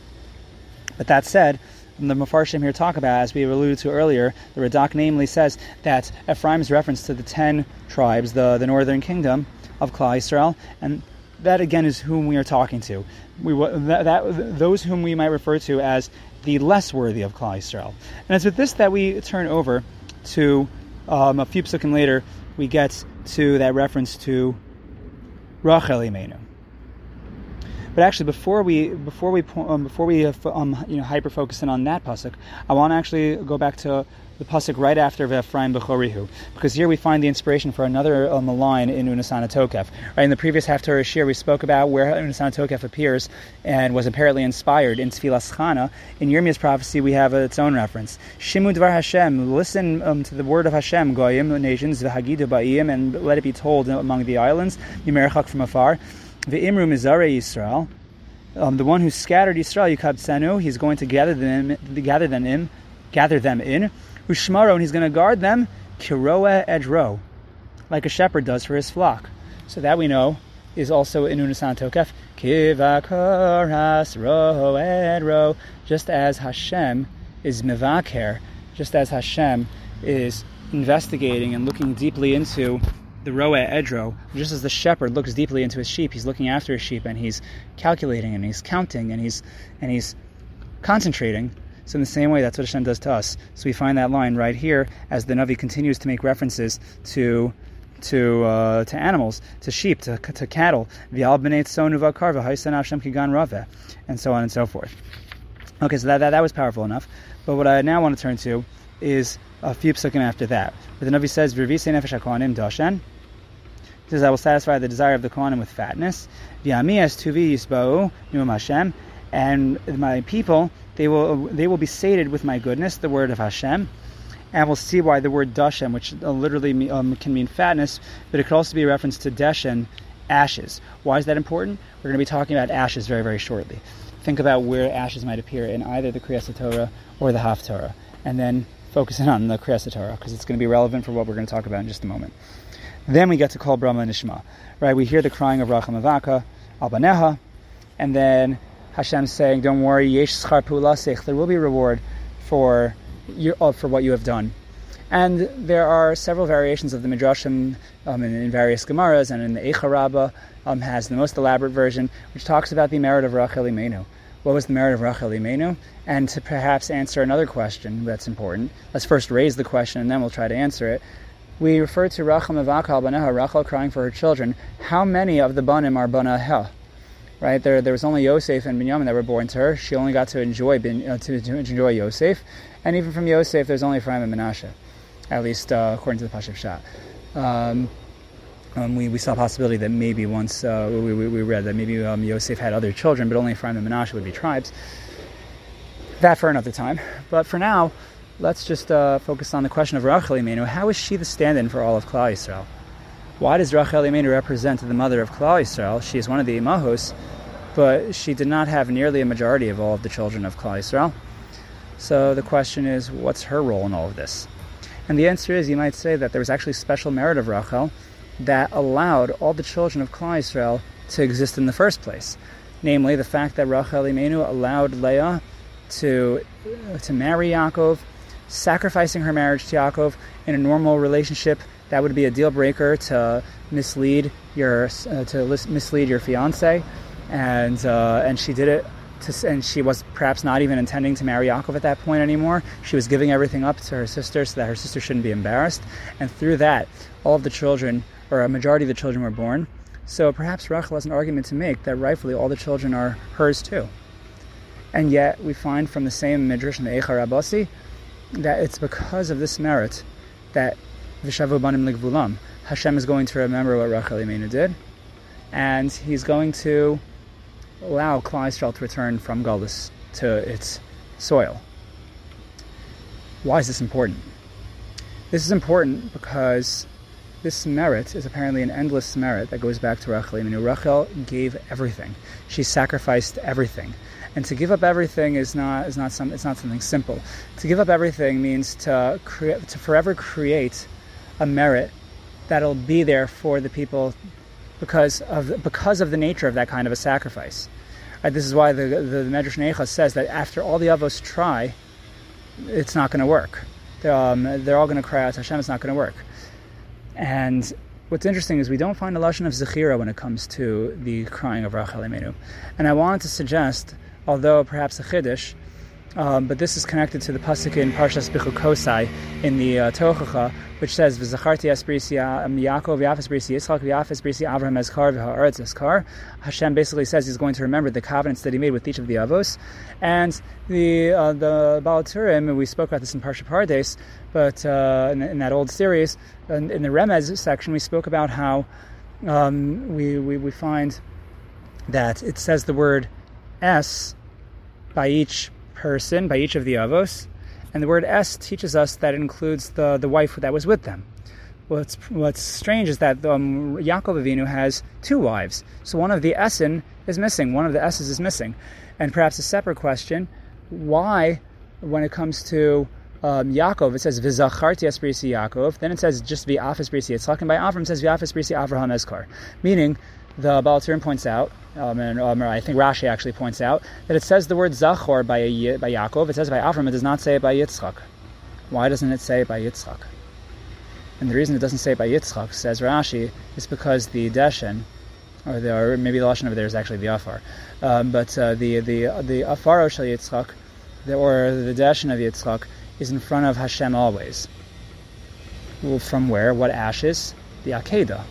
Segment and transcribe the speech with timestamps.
[0.97, 1.59] But that said,
[1.99, 6.13] the Mefarshim here talk about, as we alluded to earlier, the Radak namely says that
[6.29, 9.47] Ephraim's reference to the ten tribes, the, the northern kingdom
[9.81, 11.03] of Klal Yisrael, and
[11.43, 13.05] that again is whom we are talking to.
[13.43, 16.11] We, that, that, those whom we might refer to as
[16.45, 17.95] the less worthy of Klal Yisrael.
[18.29, 19.83] And it's with this that we turn over
[20.27, 20.69] to
[21.09, 22.23] um, a few psukim later,
[22.57, 24.55] we get to that reference to
[25.63, 26.37] Rachel Imenu.
[27.95, 31.69] But actually, before we before we um, before we uh, um, you know hyper focusing
[31.69, 32.35] on that pasuk,
[32.69, 34.07] I want to actually go back to
[34.39, 38.47] the pasuk right after V'Ephraim Bechorihu, because here we find the inspiration for another um,
[38.47, 39.89] line in Unasana Tokef.
[40.17, 43.29] Right in the previous Haftarah Shiur, we spoke about where Unasana Tokef appears
[43.65, 45.91] and was apparently inspired in Tfilas Chana.
[46.21, 48.17] In Yirmiyah's prophecy, we have its own reference.
[48.39, 53.21] Shimu Dvar Hashem, listen um, to the word of Hashem, Goyim, nations, V'Hagidu Ba'im, and
[53.25, 55.99] let it be told among the islands, Yimerachak from afar.
[56.49, 57.89] V'Imru Mizare Yisrael.
[58.57, 62.47] Um, the one who scattered Yisrael, Yukab Tsenu, he's going to gather them, gather them
[62.47, 62.71] in,
[63.13, 63.91] gather them in.
[64.29, 67.19] Ushmaro, and he's going to guard them, kiroa edro,
[67.91, 69.29] like a shepherd does for his flock.
[69.67, 70.39] So that we know
[70.75, 77.07] is also in Unasana Tokef, kivakoras ro edro, just as Hashem
[77.45, 78.39] is mivaker,
[78.75, 79.69] just as Hashem
[80.03, 82.81] is investigating and looking deeply into
[83.25, 86.73] the roa edro, just as the shepherd looks deeply into his sheep, he's looking after
[86.73, 87.41] his sheep and he's
[87.77, 89.43] calculating and he's counting and he's
[89.81, 90.15] and he's
[90.83, 91.51] concentrating.
[91.85, 93.37] So in the same way, that's what Hashem does to us.
[93.55, 97.53] So we find that line right here as the Navi continues to make references to
[98.03, 101.67] to uh, to animals, to sheep, to, to cattle, and
[104.21, 104.95] so on and so forth.
[105.81, 107.09] Okay, so that, that, that was powerful enough.
[107.47, 108.65] But what I now want to turn to
[109.01, 110.75] is a few psukim after that.
[110.99, 113.01] But the Navi says, nefesh HaKohanim dashen.
[114.05, 116.29] He says, I will satisfy the desire of the Kohanim with fatness.
[116.65, 118.95] V'ami es tuvi yisba'u nu'um Hashem.
[119.33, 123.39] And my people they will they will be sated with my goodness, the word of
[123.39, 123.89] Hashem.
[124.53, 128.41] And we'll see why the word dashem, which uh, literally um, can mean fatness, but
[128.41, 129.87] it could also be a reference to deshen,
[130.29, 130.81] ashes.
[131.05, 131.79] Why is that important?
[131.99, 133.79] We're going to be talking about ashes very, very shortly.
[134.23, 137.93] Think about where ashes might appear in either the Kriyas Torah or the Haftarah,
[138.25, 138.67] and then
[138.99, 141.47] focusing on the Kriyas Torah because it's going to be relevant for what we're going
[141.47, 142.33] to talk about in just a moment.
[143.07, 144.43] Then we get to Kol B'Ramah Nishma,
[144.81, 144.93] right?
[144.93, 146.43] We hear the crying of Racham Avaka,
[146.83, 147.39] Albaneha,
[147.97, 148.59] and then
[148.95, 151.25] Hashem saying, "Don't worry, yesh schar.
[151.25, 152.01] There will be reward
[152.49, 152.97] for
[153.37, 154.51] your, uh, for what you have done."
[155.13, 159.55] And there are several variations of the midrashim um, in, in, various gemaras, and in
[159.55, 160.31] the Eicha Rabbah
[160.67, 164.05] um, has the most elaborate version, which talks about the merit of Rachel Imenu.
[164.49, 165.77] What was the merit of Rachel Imenu?
[166.07, 170.23] And to perhaps answer another question that's important, let's first raise the question and then
[170.23, 171.03] we'll try to answer it.
[171.61, 174.55] We refer to Rachel Mevakal Baneha, Rachel crying for her children.
[174.81, 176.71] How many of the Banim are Banahel?
[177.41, 177.63] right?
[177.63, 179.77] There, there was only Yosef and Binyamin that were born to her.
[179.77, 182.41] She only got to enjoy bin, uh, to, to, enjoy Yosef,
[182.87, 184.71] and even from Yosef, there's only Ephraim and Menashe,
[185.31, 186.79] at least uh, according to the Pashup Shah.
[187.35, 187.91] Um,
[188.77, 191.75] um, we, we saw a possibility that maybe once uh, we, we, we, read that
[191.75, 194.73] maybe um, Yosef had other children, but only Ephraim and Menashe would be tribes.
[196.21, 197.01] That for another time.
[197.31, 197.93] But for now,
[198.41, 200.67] let's just uh, focus on the question of Rachel Imenu.
[200.67, 202.65] How is she the stand-in for all of Klal Yisrael?
[203.39, 206.03] Why does Rachel Imenu represent the mother of Klal Yisrael?
[206.03, 207.15] She is one of the Imahos,
[207.75, 210.79] but she did not have nearly a majority of all of the children of Klal
[210.79, 211.13] Yisrael.
[211.99, 214.47] So the question is, what's her role in all of this?
[215.09, 217.91] And the answer is, you might say that there was actually special merit of Rachel
[218.41, 222.37] that allowed all the children of Klal Yisrael to exist in the first place.
[222.83, 225.43] Namely, the fact that Rachel Imenu allowed Leah
[225.91, 226.41] to,
[227.03, 227.99] to marry Yaakov,
[228.47, 230.15] sacrificing her marriage to Yaakov
[230.47, 231.59] in a normal relationship
[231.91, 236.83] that would be a deal breaker to mislead your uh, to mislead your fiance,
[237.31, 238.87] and uh, and she did it
[239.23, 242.63] to, and she was perhaps not even intending to marry Yaakov at that point anymore.
[242.85, 245.83] She was giving everything up to her sister so that her sister shouldn't be embarrassed.
[246.21, 246.89] And through that,
[247.25, 249.67] all of the children, or a majority of the children, were born.
[250.07, 253.63] So perhaps Rachel has an argument to make that rightfully all the children are hers
[253.63, 253.89] too.
[254.93, 257.69] And yet we find from the same midrash in the Eicha Rabasi
[258.33, 260.03] that it's because of this merit
[260.53, 260.77] that
[261.23, 264.75] Vishavu Banim Ligvulam, Hashem is going to remember what Rachel Imenu did,
[265.53, 266.99] and he's going to
[267.83, 270.81] allow Klal Yisrael to return from Galus to its
[271.19, 271.61] soil.
[273.43, 274.19] Why is this important?
[275.31, 276.87] This is important because
[277.43, 280.39] this merit is apparently an endless merit that goes back to Rachel.
[280.39, 282.15] I mean, Rachel gave everything;
[282.49, 283.95] she sacrificed everything,
[284.35, 287.21] and to give up everything is not is not some it's not something simple.
[287.59, 289.21] To give up everything means to
[289.69, 290.87] to forever create
[291.41, 291.91] a merit
[292.49, 294.15] that'll be there for the people
[294.81, 297.69] because of because of the nature of that kind of a sacrifice.
[298.25, 301.23] Right, this is why the the, the Medrash Eicha says that after all the avos
[301.23, 301.75] try,
[302.67, 303.65] it's not going to work.
[304.01, 305.59] They're, um, they're all going to cry out to Hashem.
[305.59, 306.15] It's not going to work.
[307.19, 307.71] And
[308.11, 311.25] what's interesting is we don't find a lashon of zechira when it comes to the
[311.27, 312.33] crying of Rachel Imenu.
[312.79, 315.55] And I wanted to suggest, although perhaps a chiddush,
[316.17, 319.09] um, but this is connected to the pasuk in Parshas Bechukosai
[319.43, 325.13] in the uh, Tochacha, which says "V'zacharti esbrisi um, Yaakov v'yafes brisi Yitzchak Avraham ezkar
[325.13, 326.05] v'ha'aretz ezkar."
[326.41, 329.07] Hashem basically says he's going to remember the covenants that he made with each of
[329.07, 329.59] the avos,
[330.01, 332.55] and the uh, the Baal HaTurim.
[332.57, 333.97] We spoke about this in Parsha Pardes,
[334.33, 336.17] but uh, in, in, that old series,
[336.49, 338.67] in, in, the Remez section, we spoke about how
[339.27, 341.01] um, we, we we find
[341.89, 343.09] that it says the word
[343.63, 344.15] "s"
[344.95, 347.27] by each person, by each of the avos,
[347.79, 350.83] and the word es teaches us that it includes the, the wife that was with
[350.83, 351.07] them.
[351.69, 355.63] What's, what's strange is that um, Yaakov Avinu has two wives.
[355.85, 358.57] So one of the essen is missing, one of the s's is missing.
[358.99, 360.27] And perhaps a separate question,
[360.71, 361.41] why,
[361.81, 362.89] when it comes to
[363.23, 365.79] um, Yaakov, it says Vizacharti Esprisi Yaakov.
[365.79, 369.27] Then it says just V'af Esprisi Yitzchak, and by Avram says V'af Esprisi Avraham Eskar,
[369.63, 369.97] meaning
[370.37, 374.23] the Baal points out, um, and um, I think Rashi actually points out, that it
[374.23, 375.41] says the word Zachor by,
[375.79, 377.95] by Yaakov, it says by Avram, it does not say it by Yitzchak.
[378.71, 379.99] Why doesn't it say it by Yitzchak?
[381.21, 384.83] And the reason it doesn't say it by Yitzchak, says Rashi, is because the Deshen,
[385.47, 387.41] or, the, or maybe the Lashon over there is actually the Afar,
[387.83, 390.51] um, but uh, the the the Afar Shel Yitzchak,
[391.07, 392.65] the, or the Deshen of Yitzchak,
[392.99, 394.47] is in front of Hashem always.
[395.83, 396.53] Well, from where?
[396.55, 397.35] What ashes?
[397.65, 398.25] The Akedah,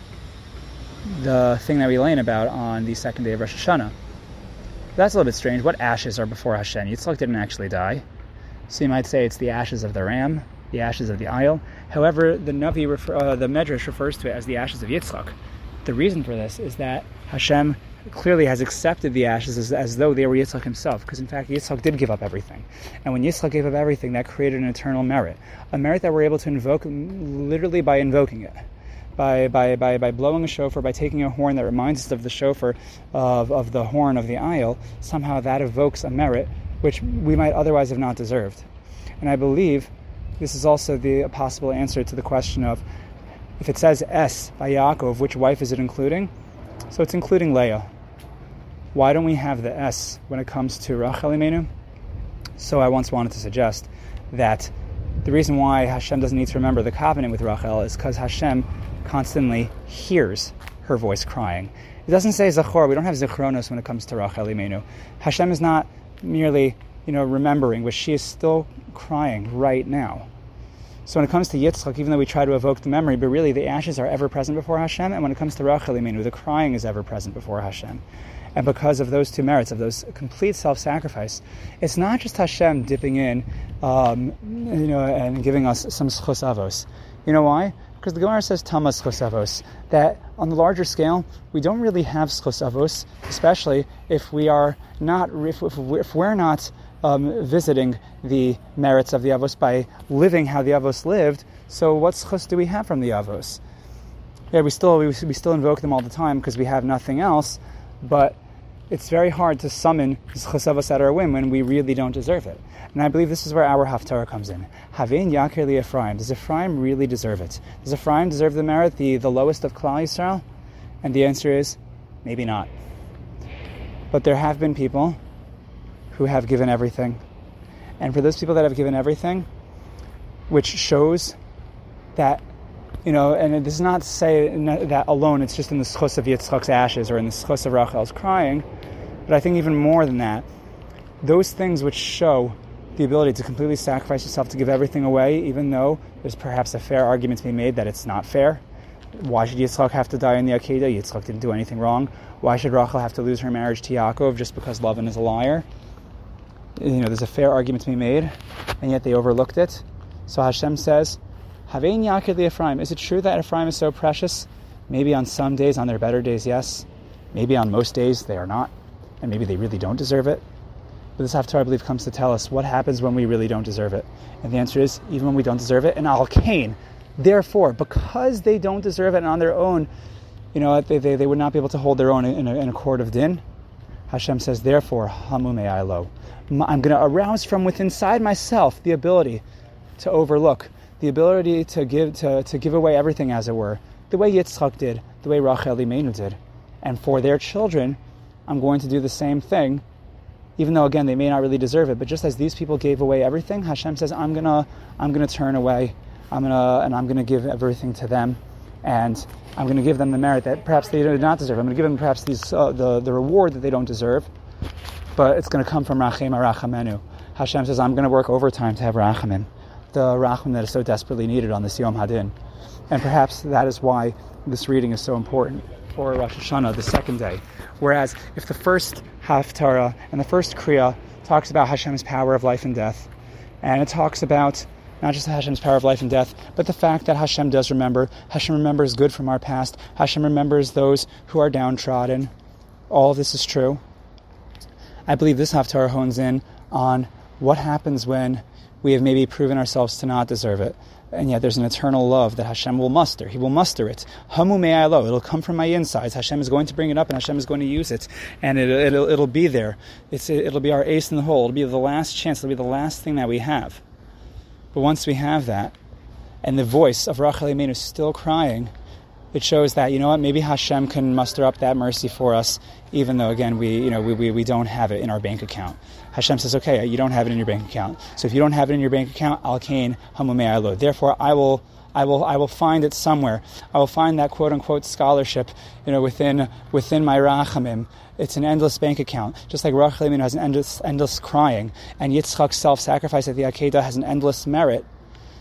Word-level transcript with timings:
the 1.22 1.58
thing 1.62 1.78
that 1.78 1.88
we 1.88 1.98
learn 1.98 2.18
about 2.18 2.48
on 2.48 2.84
the 2.84 2.94
second 2.94 3.24
day 3.24 3.32
of 3.32 3.40
Rosh 3.40 3.54
Hashanah. 3.54 3.90
That's 4.96 5.14
a 5.14 5.18
little 5.18 5.28
bit 5.28 5.34
strange. 5.34 5.62
What 5.62 5.80
ashes 5.80 6.18
are 6.18 6.26
before 6.26 6.56
Hashem? 6.56 6.88
Yitzchak 6.88 7.18
didn't 7.18 7.36
actually 7.36 7.68
die. 7.68 8.02
So 8.68 8.84
you 8.84 8.88
might 8.88 9.06
say 9.06 9.24
it's 9.24 9.36
the 9.36 9.50
ashes 9.50 9.84
of 9.84 9.94
the 9.94 10.04
ram, 10.04 10.42
the 10.72 10.80
ashes 10.80 11.08
of 11.08 11.18
the 11.18 11.26
ayil. 11.26 11.60
However, 11.90 12.36
the 12.36 12.52
Navi, 12.52 12.88
refer, 12.88 13.14
uh, 13.14 13.36
the 13.36 13.46
Medrash 13.46 13.86
refers 13.86 14.16
to 14.18 14.28
it 14.28 14.32
as 14.32 14.44
the 14.44 14.56
ashes 14.56 14.82
of 14.82 14.88
Yitzchak. 14.88 15.28
The 15.84 15.94
reason 15.94 16.24
for 16.24 16.34
this 16.34 16.58
is 16.58 16.76
that 16.76 17.04
Hashem 17.28 17.76
clearly 18.10 18.46
has 18.46 18.60
accepted 18.60 19.14
the 19.14 19.26
ashes 19.26 19.56
as, 19.56 19.72
as 19.72 19.96
though 19.96 20.14
they 20.14 20.26
were 20.26 20.34
Yitzchak 20.34 20.64
himself, 20.64 21.02
because 21.02 21.20
in 21.20 21.26
fact 21.26 21.48
Yitzchak 21.48 21.80
did 21.80 21.96
give 21.96 22.10
up 22.10 22.22
everything. 22.22 22.64
And 23.04 23.14
when 23.14 23.22
Yitzchak 23.22 23.52
gave 23.52 23.66
up 23.66 23.74
everything, 23.74 24.12
that 24.12 24.26
created 24.26 24.60
an 24.60 24.68
eternal 24.68 25.02
merit, 25.02 25.36
a 25.72 25.78
merit 25.78 26.02
that 26.02 26.12
we're 26.12 26.22
able 26.22 26.38
to 26.38 26.48
invoke 26.48 26.82
literally 26.84 27.80
by 27.80 27.98
invoking 27.98 28.42
it 28.42 28.54
by, 29.18 29.48
by, 29.48 29.76
by, 29.76 29.98
by 29.98 30.12
blowing 30.12 30.44
a 30.44 30.46
shofar, 30.46 30.80
by 30.80 30.92
taking 30.92 31.24
a 31.24 31.28
horn 31.28 31.56
that 31.56 31.64
reminds 31.64 32.06
us 32.06 32.12
of 32.12 32.22
the 32.22 32.30
shofar 32.30 32.76
of, 33.12 33.50
of 33.50 33.72
the 33.72 33.84
horn 33.84 34.16
of 34.16 34.28
the 34.28 34.36
ayil, 34.36 34.78
somehow 35.00 35.40
that 35.40 35.60
evokes 35.60 36.04
a 36.04 36.10
merit 36.10 36.48
which 36.80 37.02
we 37.02 37.34
might 37.34 37.52
otherwise 37.52 37.90
have 37.90 37.98
not 37.98 38.14
deserved. 38.14 38.62
And 39.20 39.28
I 39.28 39.34
believe 39.34 39.90
this 40.38 40.54
is 40.54 40.64
also 40.64 40.96
the 40.96 41.28
possible 41.28 41.72
answer 41.72 42.04
to 42.04 42.14
the 42.14 42.22
question 42.22 42.62
of 42.62 42.80
if 43.58 43.68
it 43.68 43.76
says 43.76 44.04
S 44.06 44.52
by 44.56 44.70
Yaakov, 44.70 45.18
which 45.18 45.34
wife 45.34 45.60
is 45.62 45.72
it 45.72 45.80
including? 45.80 46.28
So 46.90 47.02
it's 47.02 47.12
including 47.12 47.52
Leah. 47.52 47.84
Why 48.94 49.12
don't 49.12 49.24
we 49.24 49.34
have 49.34 49.62
the 49.62 49.76
S 49.76 50.20
when 50.28 50.38
it 50.38 50.46
comes 50.46 50.78
to 50.78 50.96
Rachel 50.96 51.30
Imenu? 51.30 51.66
So 52.56 52.80
I 52.80 52.86
once 52.86 53.10
wanted 53.10 53.32
to 53.32 53.40
suggest 53.40 53.88
that 54.32 54.70
the 55.24 55.32
reason 55.32 55.56
why 55.56 55.86
Hashem 55.86 56.20
doesn't 56.20 56.38
need 56.38 56.48
to 56.48 56.54
remember 56.54 56.82
the 56.82 56.92
covenant 56.92 57.32
with 57.32 57.42
Rachel 57.42 57.80
is 57.80 57.96
because 57.96 58.16
Hashem 58.16 58.64
constantly 59.08 59.70
hears 59.86 60.52
her 60.82 60.96
voice 60.96 61.24
crying. 61.24 61.70
It 62.06 62.10
doesn't 62.10 62.32
say 62.32 62.48
Zachor. 62.48 62.88
We 62.88 62.94
don't 62.94 63.04
have 63.04 63.16
Zichronos 63.16 63.70
when 63.70 63.78
it 63.78 63.84
comes 63.84 64.06
to 64.06 64.16
Rachel 64.16 64.46
Imenu. 64.46 64.82
Hashem 65.18 65.50
is 65.50 65.60
not 65.60 65.86
merely, 66.22 66.76
you 67.06 67.12
know, 67.12 67.24
remembering, 67.24 67.84
but 67.84 67.92
she 67.92 68.12
is 68.12 68.22
still 68.22 68.66
crying 68.94 69.58
right 69.58 69.86
now. 69.86 70.28
So 71.04 71.20
when 71.20 71.28
it 71.28 71.30
comes 71.30 71.48
to 71.48 71.56
Yitzchak, 71.56 71.98
even 71.98 72.10
though 72.10 72.18
we 72.18 72.26
try 72.26 72.44
to 72.44 72.54
evoke 72.54 72.80
the 72.80 72.90
memory, 72.90 73.16
but 73.16 73.28
really 73.28 73.52
the 73.52 73.66
ashes 73.66 73.98
are 73.98 74.06
ever 74.06 74.28
present 74.28 74.56
before 74.56 74.78
Hashem, 74.78 75.12
and 75.12 75.22
when 75.22 75.32
it 75.32 75.38
comes 75.38 75.54
to 75.56 75.64
Rachel 75.64 75.94
Imenu, 75.94 76.22
the 76.22 76.30
crying 76.30 76.74
is 76.74 76.84
ever 76.84 77.02
present 77.02 77.34
before 77.34 77.60
Hashem. 77.60 78.00
And 78.54 78.64
because 78.66 79.00
of 79.00 79.10
those 79.10 79.30
two 79.30 79.42
merits, 79.42 79.70
of 79.70 79.78
those 79.78 80.04
complete 80.14 80.56
self-sacrifice, 80.56 81.42
it's 81.80 81.96
not 81.96 82.20
just 82.20 82.36
Hashem 82.36 82.82
dipping 82.82 83.16
in, 83.16 83.44
um, 83.82 84.32
you 84.42 84.86
know, 84.86 85.04
and 85.04 85.42
giving 85.42 85.66
us 85.66 85.86
some 85.94 86.08
schos 86.08 86.42
avos. 86.42 86.86
You 87.26 87.32
know 87.32 87.42
why? 87.42 87.72
Because 87.98 88.14
the 88.14 88.20
Gemara 88.20 88.42
says 88.42 88.62
tamas 88.62 89.02
chosavos, 89.02 89.62
that 89.90 90.18
on 90.38 90.48
the 90.48 90.54
larger 90.54 90.84
scale, 90.84 91.24
we 91.52 91.60
don't 91.60 91.80
really 91.80 92.02
have 92.02 92.28
chosavos, 92.28 93.04
especially 93.28 93.86
if 94.08 94.32
we 94.32 94.48
are 94.48 94.76
not, 95.00 95.30
if, 95.32 95.62
if 95.62 96.14
we're 96.14 96.34
not 96.36 96.70
um, 97.02 97.44
visiting 97.44 97.98
the 98.22 98.56
merits 98.76 99.12
of 99.12 99.22
the 99.22 99.30
avos 99.30 99.58
by 99.58 99.86
living 100.10 100.46
how 100.46 100.62
the 100.62 100.72
avos 100.72 101.04
lived. 101.04 101.44
So 101.66 101.94
what 101.94 102.14
chos 102.14 102.46
do 102.46 102.56
we 102.56 102.66
have 102.66 102.86
from 102.86 103.00
the 103.00 103.10
avos? 103.10 103.60
Yeah, 104.52 104.62
we 104.62 104.70
still 104.70 104.98
we, 104.98 105.06
we 105.06 105.34
still 105.34 105.52
invoke 105.52 105.80
them 105.80 105.92
all 105.92 106.00
the 106.00 106.10
time 106.10 106.38
because 106.38 106.56
we 106.56 106.64
have 106.64 106.84
nothing 106.84 107.20
else, 107.20 107.58
but 108.02 108.34
it's 108.90 109.10
very 109.10 109.30
hard 109.30 109.60
to 109.60 109.70
summon 109.70 110.16
chosavos 110.34 110.90
at 110.90 111.00
our 111.00 111.12
whim 111.12 111.32
when 111.32 111.50
we 111.50 111.62
really 111.62 111.94
don't 111.94 112.12
deserve 112.12 112.46
it. 112.46 112.58
And 112.94 113.02
I 113.02 113.08
believe 113.08 113.28
this 113.28 113.46
is 113.46 113.52
where 113.52 113.64
our 113.64 113.86
haftarah 113.86 114.26
comes 114.26 114.48
in. 114.48 114.66
Havin 114.92 115.30
Yakir 115.30 115.66
li 115.66 115.78
Ephraim. 115.78 116.16
Does 116.16 116.32
Ephraim 116.32 116.78
really 116.78 117.06
deserve 117.06 117.40
it? 117.40 117.60
Does 117.84 117.92
Ephraim 117.92 118.28
deserve 118.28 118.54
the 118.54 118.62
merit, 118.62 118.96
the, 118.96 119.18
the 119.18 119.30
lowest 119.30 119.64
of 119.64 119.74
Klal 119.74 120.02
Yisrael? 120.02 120.42
And 121.02 121.12
the 121.12 121.24
answer 121.26 121.52
is 121.52 121.76
maybe 122.24 122.44
not. 122.44 122.68
But 124.10 124.24
there 124.24 124.36
have 124.36 124.58
been 124.58 124.74
people 124.74 125.16
who 126.12 126.24
have 126.24 126.46
given 126.46 126.68
everything. 126.68 127.20
And 128.00 128.14
for 128.14 128.20
those 128.20 128.38
people 128.38 128.54
that 128.54 128.64
have 128.64 128.74
given 128.74 128.94
everything, 128.94 129.44
which 130.48 130.66
shows 130.66 131.36
that, 132.16 132.42
you 133.04 133.12
know, 133.12 133.34
and 133.34 133.54
it 133.54 133.62
does 133.62 133.80
not 133.80 134.02
say 134.02 134.48
that 134.86 135.08
alone, 135.08 135.42
it's 135.42 135.56
just 135.56 135.70
in 135.70 135.78
the 135.78 135.84
schos 135.84 136.18
of 136.18 136.24
Yitzchak's 136.24 136.68
ashes 136.68 137.10
or 137.10 137.18
in 137.18 137.24
the 137.24 137.30
schos 137.30 137.66
of 137.66 137.72
Rachel's 137.72 138.12
crying, 138.12 138.62
but 139.26 139.34
I 139.34 139.40
think 139.40 139.56
even 139.56 139.74
more 139.74 140.04
than 140.04 140.18
that, 140.18 140.44
those 141.22 141.52
things 141.52 141.82
which 141.82 141.94
show 141.94 142.52
the 142.96 143.04
ability 143.04 143.32
to 143.34 143.42
completely 143.42 143.76
sacrifice 143.76 144.24
yourself 144.24 144.48
to 144.50 144.56
give 144.56 144.68
everything 144.68 145.04
away, 145.04 145.44
even 145.44 145.70
though 145.70 145.98
there's 146.22 146.34
perhaps 146.34 146.74
a 146.74 146.80
fair 146.80 147.04
argument 147.04 147.38
to 147.38 147.44
be 147.44 147.52
made 147.52 147.76
that 147.76 147.86
it's 147.86 148.06
not 148.06 148.26
fair. 148.26 148.60
Why 149.20 149.46
should 149.46 149.58
Yitzchak 149.58 149.90
have 149.92 150.08
to 150.10 150.18
die 150.18 150.36
in 150.36 150.46
the 150.46 150.52
Akedah? 150.52 150.94
Yitzchak 150.94 151.24
didn't 151.24 151.40
do 151.40 151.52
anything 151.52 151.78
wrong. 151.78 152.08
Why 152.40 152.56
should 152.56 152.72
Rachel 152.72 153.00
have 153.00 153.14
to 153.14 153.22
lose 153.22 153.40
her 153.40 153.50
marriage 153.50 153.82
to 153.82 153.94
Yaakov 153.94 154.36
just 154.36 154.54
because 154.54 154.80
Lavan 154.80 155.08
is 155.08 155.16
a 155.16 155.20
liar? 155.20 155.64
You 156.80 157.00
know, 157.00 157.06
there's 157.06 157.22
a 157.22 157.26
fair 157.26 157.50
argument 157.50 157.82
to 157.84 157.90
be 157.90 157.96
made, 157.96 158.30
and 158.82 158.90
yet 158.90 159.02
they 159.02 159.14
overlooked 159.14 159.58
it. 159.58 159.82
So 160.26 160.42
Hashem 160.42 160.76
says, 160.76 161.18
Havein 161.70 162.00
Yaakov 162.02 162.40
Ephraim. 162.40 162.80
Is 162.80 162.92
it 162.92 162.98
true 162.98 163.20
that 163.20 163.38
Ephraim 163.38 163.68
is 163.68 163.76
so 163.76 163.92
precious? 163.92 164.48
Maybe 164.88 165.14
on 165.14 165.26
some 165.26 165.54
days, 165.54 165.76
on 165.76 165.86
their 165.86 165.98
better 165.98 166.22
days, 166.22 166.46
yes. 166.46 166.86
Maybe 167.34 167.56
on 167.56 167.70
most 167.70 167.94
days, 167.94 168.22
they 168.22 168.38
are 168.38 168.46
not. 168.46 168.70
And 169.20 169.30
maybe 169.30 169.44
they 169.44 169.56
really 169.56 169.76
don't 169.78 169.96
deserve 169.96 170.26
it. 170.26 170.42
But 171.16 171.24
this 171.24 171.34
Haftarah, 171.34 171.60
I 171.60 171.64
believe, 171.64 171.84
comes 171.84 172.04
to 172.04 172.10
tell 172.10 172.32
us 172.32 172.50
what 172.50 172.64
happens 172.64 173.02
when 173.02 173.14
we 173.14 173.26
really 173.26 173.48
don't 173.48 173.64
deserve 173.64 173.92
it. 173.92 174.06
And 174.42 174.52
the 174.52 174.58
answer 174.58 174.80
is, 174.80 175.00
even 175.10 175.26
when 175.26 175.34
we 175.34 175.42
don't 175.42 175.56
deserve 175.58 175.84
it, 175.84 175.96
and 175.96 176.06
Al 176.06 176.26
Cain, 176.26 176.74
therefore, 177.18 177.72
because 177.72 178.42
they 178.42 178.58
don't 178.58 178.80
deserve 178.80 179.14
it 179.14 179.18
and 179.18 179.26
on 179.26 179.38
their 179.38 179.54
own, 179.54 179.88
you 180.54 180.60
know, 180.60 180.80
they, 180.80 180.98
they, 180.98 181.16
they 181.16 181.26
would 181.26 181.38
not 181.38 181.52
be 181.52 181.58
able 181.58 181.68
to 181.70 181.78
hold 181.78 181.98
their 181.98 182.12
own 182.12 182.24
in 182.24 182.46
a, 182.46 182.54
in 182.54 182.68
a 182.68 182.72
court 182.72 183.00
of 183.00 183.10
din. 183.10 183.42
Hashem 184.08 184.40
says, 184.40 184.62
therefore, 184.62 185.08
Hamume 185.08 185.64
Ailo. 185.64 186.08
I'm 186.50 186.80
going 186.80 186.96
to 186.96 187.02
arouse 187.04 187.44
from 187.44 187.64
within 187.64 187.88
inside 187.88 188.22
myself 188.22 188.82
the 188.82 188.92
ability 188.92 189.42
to 189.98 190.10
overlook, 190.10 190.70
the 191.00 191.08
ability 191.08 191.64
to 191.64 191.84
give, 191.84 192.14
to, 192.16 192.42
to 192.42 192.58
give 192.58 192.74
away 192.74 192.96
everything, 192.96 193.30
as 193.30 193.48
it 193.48 193.54
were, 193.54 193.78
the 194.10 194.18
way 194.18 194.32
Yitzchak 194.32 194.78
did, 194.78 195.00
the 195.22 195.28
way 195.28 195.40
Rachel 195.40 195.76
Imenu 195.76 196.14
did. 196.14 196.36
And 196.82 196.98
for 196.98 197.20
their 197.20 197.38
children, 197.38 197.96
I'm 198.46 198.60
going 198.60 198.80
to 198.80 198.88
do 198.88 199.00
the 199.00 199.08
same 199.08 199.40
thing 199.40 199.82
even 200.58 200.74
though 200.74 200.84
again 200.84 201.06
they 201.06 201.14
may 201.14 201.30
not 201.30 201.40
really 201.40 201.56
deserve 201.56 201.88
it. 201.88 201.98
But 201.98 202.08
just 202.08 202.24
as 202.24 202.36
these 202.36 202.54
people 202.54 202.76
gave 202.76 203.00
away 203.00 203.22
everything, 203.22 203.62
Hashem 203.62 203.96
says, 203.96 204.12
"I'm 204.12 204.34
gonna, 204.34 204.66
I'm 204.98 205.12
gonna 205.12 205.26
turn 205.26 205.54
away, 205.54 205.94
I'm 206.30 206.42
gonna, 206.42 206.80
and 206.84 206.94
I'm 206.94 207.06
gonna 207.06 207.24
give 207.24 207.46
everything 207.46 207.94
to 207.94 208.06
them, 208.06 208.36
and 208.84 209.24
I'm 209.56 209.66
gonna 209.66 209.82
give 209.82 209.98
them 209.98 210.10
the 210.10 210.18
merit 210.18 210.44
that 210.44 210.64
perhaps 210.64 210.88
they 210.88 211.02
did 211.02 211.20
not 211.20 211.38
deserve. 211.38 211.58
I'm 211.58 211.64
gonna 211.64 211.76
give 211.76 211.84
them 211.84 211.96
perhaps 211.96 212.24
these, 212.24 212.52
uh, 212.52 212.72
the 212.72 213.00
the 213.00 213.12
reward 213.12 213.54
that 213.54 213.60
they 213.60 213.70
don't 213.70 213.86
deserve, 213.86 214.28
but 215.16 215.38
it's 215.38 215.48
gonna 215.48 215.64
come 215.64 215.84
from 215.84 216.00
Rachem 216.00 216.30
Arachamenu. 216.30 217.00
Hashem 217.34 217.64
says, 217.66 217.78
"I'm 217.78 217.94
gonna 217.94 218.10
work 218.10 218.28
overtime 218.28 218.74
to 218.74 218.82
have 218.82 218.96
Rachamim, 218.96 219.44
the 219.98 220.14
Rachamim 220.14 220.52
that 220.52 220.62
is 220.62 220.70
so 220.70 220.84
desperately 220.84 221.26
needed 221.26 221.50
on 221.50 221.64
this 221.64 221.76
Yom 221.80 221.96
Hadin, 221.96 222.30
and 222.88 223.02
perhaps 223.02 223.42
that 223.42 223.66
is 223.66 223.82
why 223.82 224.14
this 224.46 224.68
reading 224.68 224.92
is 224.92 225.00
so 225.00 225.16
important." 225.16 225.64
for 225.98 226.14
Rosh 226.14 226.36
Hashanah, 226.36 226.76
the 226.76 226.82
second 226.82 227.18
day. 227.18 227.40
Whereas 227.80 228.14
if 228.36 228.46
the 228.46 228.54
first 228.54 229.02
Haftarah 229.26 229.96
and 230.12 230.20
the 230.20 230.24
first 230.24 230.54
Kriya 230.54 230.94
talks 231.24 231.50
about 231.50 231.66
Hashem's 231.66 232.04
power 232.04 232.36
of 232.36 232.44
life 232.44 232.64
and 232.64 232.72
death, 232.72 233.08
and 233.62 233.82
it 233.82 233.88
talks 233.88 234.22
about 234.22 234.64
not 235.02 235.14
just 235.14 235.26
Hashem's 235.26 235.58
power 235.58 235.74
of 235.74 235.82
life 235.82 236.00
and 236.00 236.08
death, 236.08 236.36
but 236.54 236.66
the 236.66 236.72
fact 236.72 237.06
that 237.06 237.16
Hashem 237.16 237.50
does 237.50 237.72
remember. 237.72 238.08
Hashem 238.28 238.54
remembers 238.54 238.94
good 238.94 239.12
from 239.12 239.28
our 239.28 239.40
past. 239.40 239.76
Hashem 239.96 240.22
remembers 240.22 240.70
those 240.70 241.08
who 241.26 241.40
are 241.40 241.50
downtrodden. 241.50 242.30
All 242.90 243.12
this 243.12 243.34
is 243.34 243.44
true. 243.44 243.80
I 245.08 245.16
believe 245.16 245.36
this 245.36 245.52
Haftarah 245.52 245.90
hones 245.90 246.20
in 246.20 246.42
on 246.70 247.08
what 247.40 247.58
happens 247.58 248.06
when 248.06 248.40
we 248.82 248.92
have 248.92 249.02
maybe 249.02 249.26
proven 249.26 249.58
ourselves 249.58 249.98
to 249.98 250.06
not 250.06 250.28
deserve 250.28 250.60
it 250.60 250.74
and 251.12 251.30
yet 251.30 251.42
there's 251.42 251.56
an 251.56 251.64
eternal 251.64 252.08
love 252.08 252.36
that 252.36 252.44
Hashem 252.44 252.78
will 252.78 252.88
muster. 252.90 253.28
He 253.28 253.38
will 253.38 253.50
muster 253.50 253.88
it. 253.88 254.04
Hamu 254.28 254.58
me'alo. 254.58 255.06
It'll 255.06 255.20
come 255.20 255.42
from 255.42 255.56
my 255.56 255.66
insides. 255.66 256.14
Hashem 256.14 256.40
is 256.40 256.48
going 256.48 256.66
to 256.66 256.74
bring 256.74 256.90
it 256.90 256.98
up, 256.98 257.08
and 257.08 257.14
Hashem 257.14 257.38
is 257.38 257.46
going 257.46 257.60
to 257.60 257.66
use 257.66 257.90
it, 257.90 258.08
and 258.42 258.58
it, 258.58 258.68
it'll, 258.68 259.08
it'll 259.08 259.26
be 259.26 259.46
there. 259.46 259.76
It's, 260.10 260.28
it'll 260.28 260.60
be 260.60 260.72
our 260.72 260.84
ace 260.84 261.10
in 261.10 261.16
the 261.16 261.22
hole. 261.22 261.46
It'll 261.46 261.54
be 261.54 261.64
the 261.64 261.78
last 261.78 262.16
chance. 262.16 262.40
It'll 262.40 262.48
be 262.48 262.54
the 262.54 262.62
last 262.62 263.02
thing 263.02 263.14
that 263.14 263.28
we 263.28 263.38
have. 263.38 263.80
But 264.74 264.80
once 264.80 265.06
we 265.06 265.14
have 265.14 265.46
that, 265.46 265.74
and 266.44 266.58
the 266.58 266.64
voice 266.64 267.08
of 267.08 267.20
Rachel 267.20 267.48
Imenu 267.48 267.70
is 267.70 267.78
still 267.78 268.12
crying, 268.12 268.68
it 269.34 269.42
shows 269.42 269.74
that 269.74 269.92
you 269.92 269.98
know 269.98 270.08
what 270.08 270.20
maybe 270.20 270.40
Hashem 270.40 270.88
can 270.88 271.14
muster 271.14 271.44
up 271.44 271.58
that 271.58 271.76
mercy 271.76 272.08
for 272.08 272.34
us, 272.34 272.58
even 272.92 273.18
though 273.18 273.30
again 273.30 273.58
we 273.58 273.76
you 273.76 273.90
know 273.90 274.00
we, 274.00 274.14
we, 274.14 274.30
we 274.30 274.44
don't 274.44 274.66
have 274.66 274.90
it 274.90 275.02
in 275.02 275.10
our 275.10 275.20
bank 275.20 275.42
account. 275.42 275.76
Hashem 276.12 276.38
says, 276.38 276.54
okay, 276.56 276.84
you 276.84 276.96
don't 276.96 277.12
have 277.12 277.26
it 277.26 277.30
in 277.30 277.36
your 277.36 277.46
bank 277.46 277.68
account. 277.68 277.98
So 278.16 278.26
if 278.26 278.34
you 278.34 278.40
don't 278.40 278.52
have 278.52 278.70
it 278.70 278.74
in 278.74 278.80
your 278.80 278.90
bank 278.90 279.10
account, 279.10 279.40
al 279.44 279.58
kain 279.58 279.96
hamumei 280.16 280.78
Therefore, 280.78 281.16
I 281.20 281.34
will. 281.34 281.62
I 281.94 282.04
will, 282.04 282.22
I 282.22 282.36
will 282.36 282.48
find 282.48 282.84
it 282.84 282.94
somewhere. 282.94 283.42
I 283.74 283.78
will 283.78 283.88
find 283.88 284.20
that 284.20 284.30
quote 284.30 284.52
unquote 284.52 284.84
scholarship, 284.84 285.50
you 285.84 285.90
know, 285.90 286.02
within 286.02 286.48
within 286.70 287.04
my 287.04 287.18
rachamim. 287.18 287.86
It's 288.18 288.36
an 288.36 288.44
endless 288.44 288.78
bank 288.78 288.98
account, 289.00 289.36
just 289.48 289.64
like 289.64 289.74
Rachel 289.74 290.10
has 290.10 290.34
an 290.34 290.40
endless, 290.40 290.80
endless 290.84 291.18
crying, 291.18 291.72
and 291.98 292.12
Yitzchak's 292.12 292.56
self-sacrifice 292.56 293.26
at 293.26 293.36
the 293.36 293.42
Akedah 293.42 293.82
has 293.82 293.96
an 293.96 294.04
endless 294.04 294.46
merit. 294.46 294.84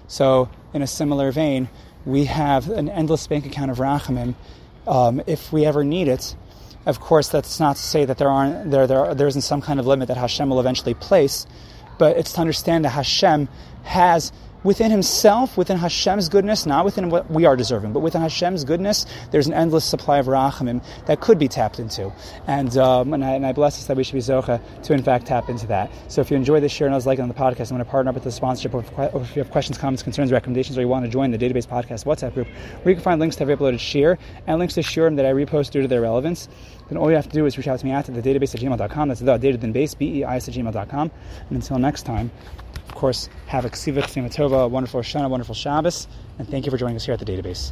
So, 0.07 0.49
in 0.73 0.81
a 0.81 0.87
similar 0.87 1.31
vein, 1.31 1.69
we 2.05 2.25
have 2.25 2.69
an 2.69 2.87
endless 2.87 3.27
bank 3.27 3.45
account 3.45 3.69
of 3.69 3.77
rachamim 3.77 4.35
um, 4.87 5.21
if 5.27 5.51
we 5.51 5.65
ever 5.65 5.83
need 5.83 6.07
it. 6.07 6.35
Of 6.87 7.01
course, 7.01 7.27
that's 7.27 7.59
not 7.59 7.75
to 7.75 7.81
say 7.81 8.05
that 8.05 8.17
there 8.17 8.29
aren't 8.29 8.71
there, 8.71 8.87
there 8.87 9.13
there 9.13 9.27
isn't 9.27 9.41
some 9.41 9.59
kind 9.59 9.77
of 9.77 9.85
limit 9.85 10.07
that 10.07 10.15
Hashem 10.15 10.49
will 10.49 10.61
eventually 10.61 10.93
place, 10.93 11.45
but 11.97 12.15
it's 12.15 12.31
to 12.33 12.41
understand 12.41 12.85
that 12.85 12.91
Hashem 12.91 13.49
has 13.83 14.31
within 14.67 14.91
himself, 14.91 15.55
within 15.55 15.77
Hashem's 15.77 16.27
goodness, 16.27 16.65
not 16.65 16.83
within 16.83 17.09
what 17.09 17.31
we 17.31 17.45
are 17.45 17.55
deserving, 17.55 17.93
but 17.93 18.01
within 18.01 18.21
Hashem's 18.21 18.65
goodness, 18.65 19.05
there's 19.31 19.47
an 19.47 19.53
endless 19.53 19.85
supply 19.85 20.17
of 20.17 20.25
rachamim 20.25 20.83
that 21.05 21.21
could 21.21 21.39
be 21.39 21.47
tapped 21.47 21.79
into. 21.79 22.11
And, 22.47 22.77
um, 22.77 23.13
and, 23.13 23.23
I, 23.23 23.35
and 23.35 23.45
I 23.45 23.53
bless 23.53 23.79
us 23.79 23.87
that 23.87 23.95
we 23.95 24.03
should 24.03 24.15
be 24.15 24.19
zocha 24.19 24.61
to, 24.83 24.93
in 24.93 25.01
fact, 25.01 25.27
tap 25.27 25.47
into 25.47 25.67
that. 25.67 25.89
So 26.09 26.19
if 26.19 26.29
you 26.29 26.35
enjoy 26.35 26.59
this 26.59 26.73
share 26.73 26.85
and 26.85 26.93
I 26.93 26.97
was 26.97 27.05
liking 27.05 27.23
on 27.23 27.29
the 27.29 27.33
podcast, 27.33 27.71
I'm 27.71 27.77
going 27.77 27.85
to 27.85 27.89
partner 27.89 28.09
up 28.09 28.15
with 28.15 28.25
the 28.25 28.31
sponsorship. 28.31 28.73
Or 28.73 28.81
if 29.21 29.35
you 29.37 29.41
have 29.41 29.51
questions, 29.51 29.77
comments, 29.77 30.03
concerns, 30.03 30.33
recommendations, 30.33 30.77
or 30.77 30.81
you 30.81 30.89
want 30.89 31.05
to 31.05 31.11
join 31.11 31.31
the 31.31 31.37
Database 31.37 31.65
Podcast 31.65 32.03
WhatsApp 32.03 32.33
group, 32.33 32.47
where 32.47 32.89
you 32.89 32.95
can 32.95 33.03
find 33.03 33.21
links 33.21 33.37
to 33.37 33.43
every 33.43 33.55
uploaded 33.55 33.79
share 33.79 34.19
and 34.47 34.59
links 34.59 34.73
to 34.73 34.81
shiurim 34.81 35.15
that 35.15 35.25
I 35.25 35.31
repost 35.31 35.71
due 35.71 35.81
to 35.81 35.87
their 35.87 36.01
relevance, 36.01 36.49
then 36.89 36.97
all 36.97 37.09
you 37.09 37.15
have 37.15 37.29
to 37.29 37.33
do 37.33 37.45
is 37.45 37.57
reach 37.57 37.69
out 37.69 37.79
to 37.79 37.85
me 37.85 37.93
at 37.93 38.05
the 38.05 38.21
database 38.21 38.53
at 38.53 38.59
gmail.com. 38.59 39.07
That's 39.07 39.21
the 39.21 39.37
dated 39.37 39.71
base, 39.71 39.93
B-E-I-S 39.93 40.49
at 40.49 40.53
gmail.com. 40.53 41.11
And 41.49 41.55
until 41.55 41.79
next 41.79 42.03
time, 42.03 42.31
of 42.87 42.95
course, 42.95 43.29
have 43.47 43.65
a 43.65 43.69
ksiva, 43.69 44.63
a 44.63 44.67
wonderful 44.67 45.01
Shana, 45.01 45.29
wonderful 45.29 45.55
Shabbos, 45.55 46.07
and 46.39 46.49
thank 46.49 46.65
you 46.65 46.71
for 46.71 46.77
joining 46.77 46.95
us 46.95 47.05
here 47.05 47.13
at 47.13 47.19
the 47.19 47.25
database. 47.25 47.71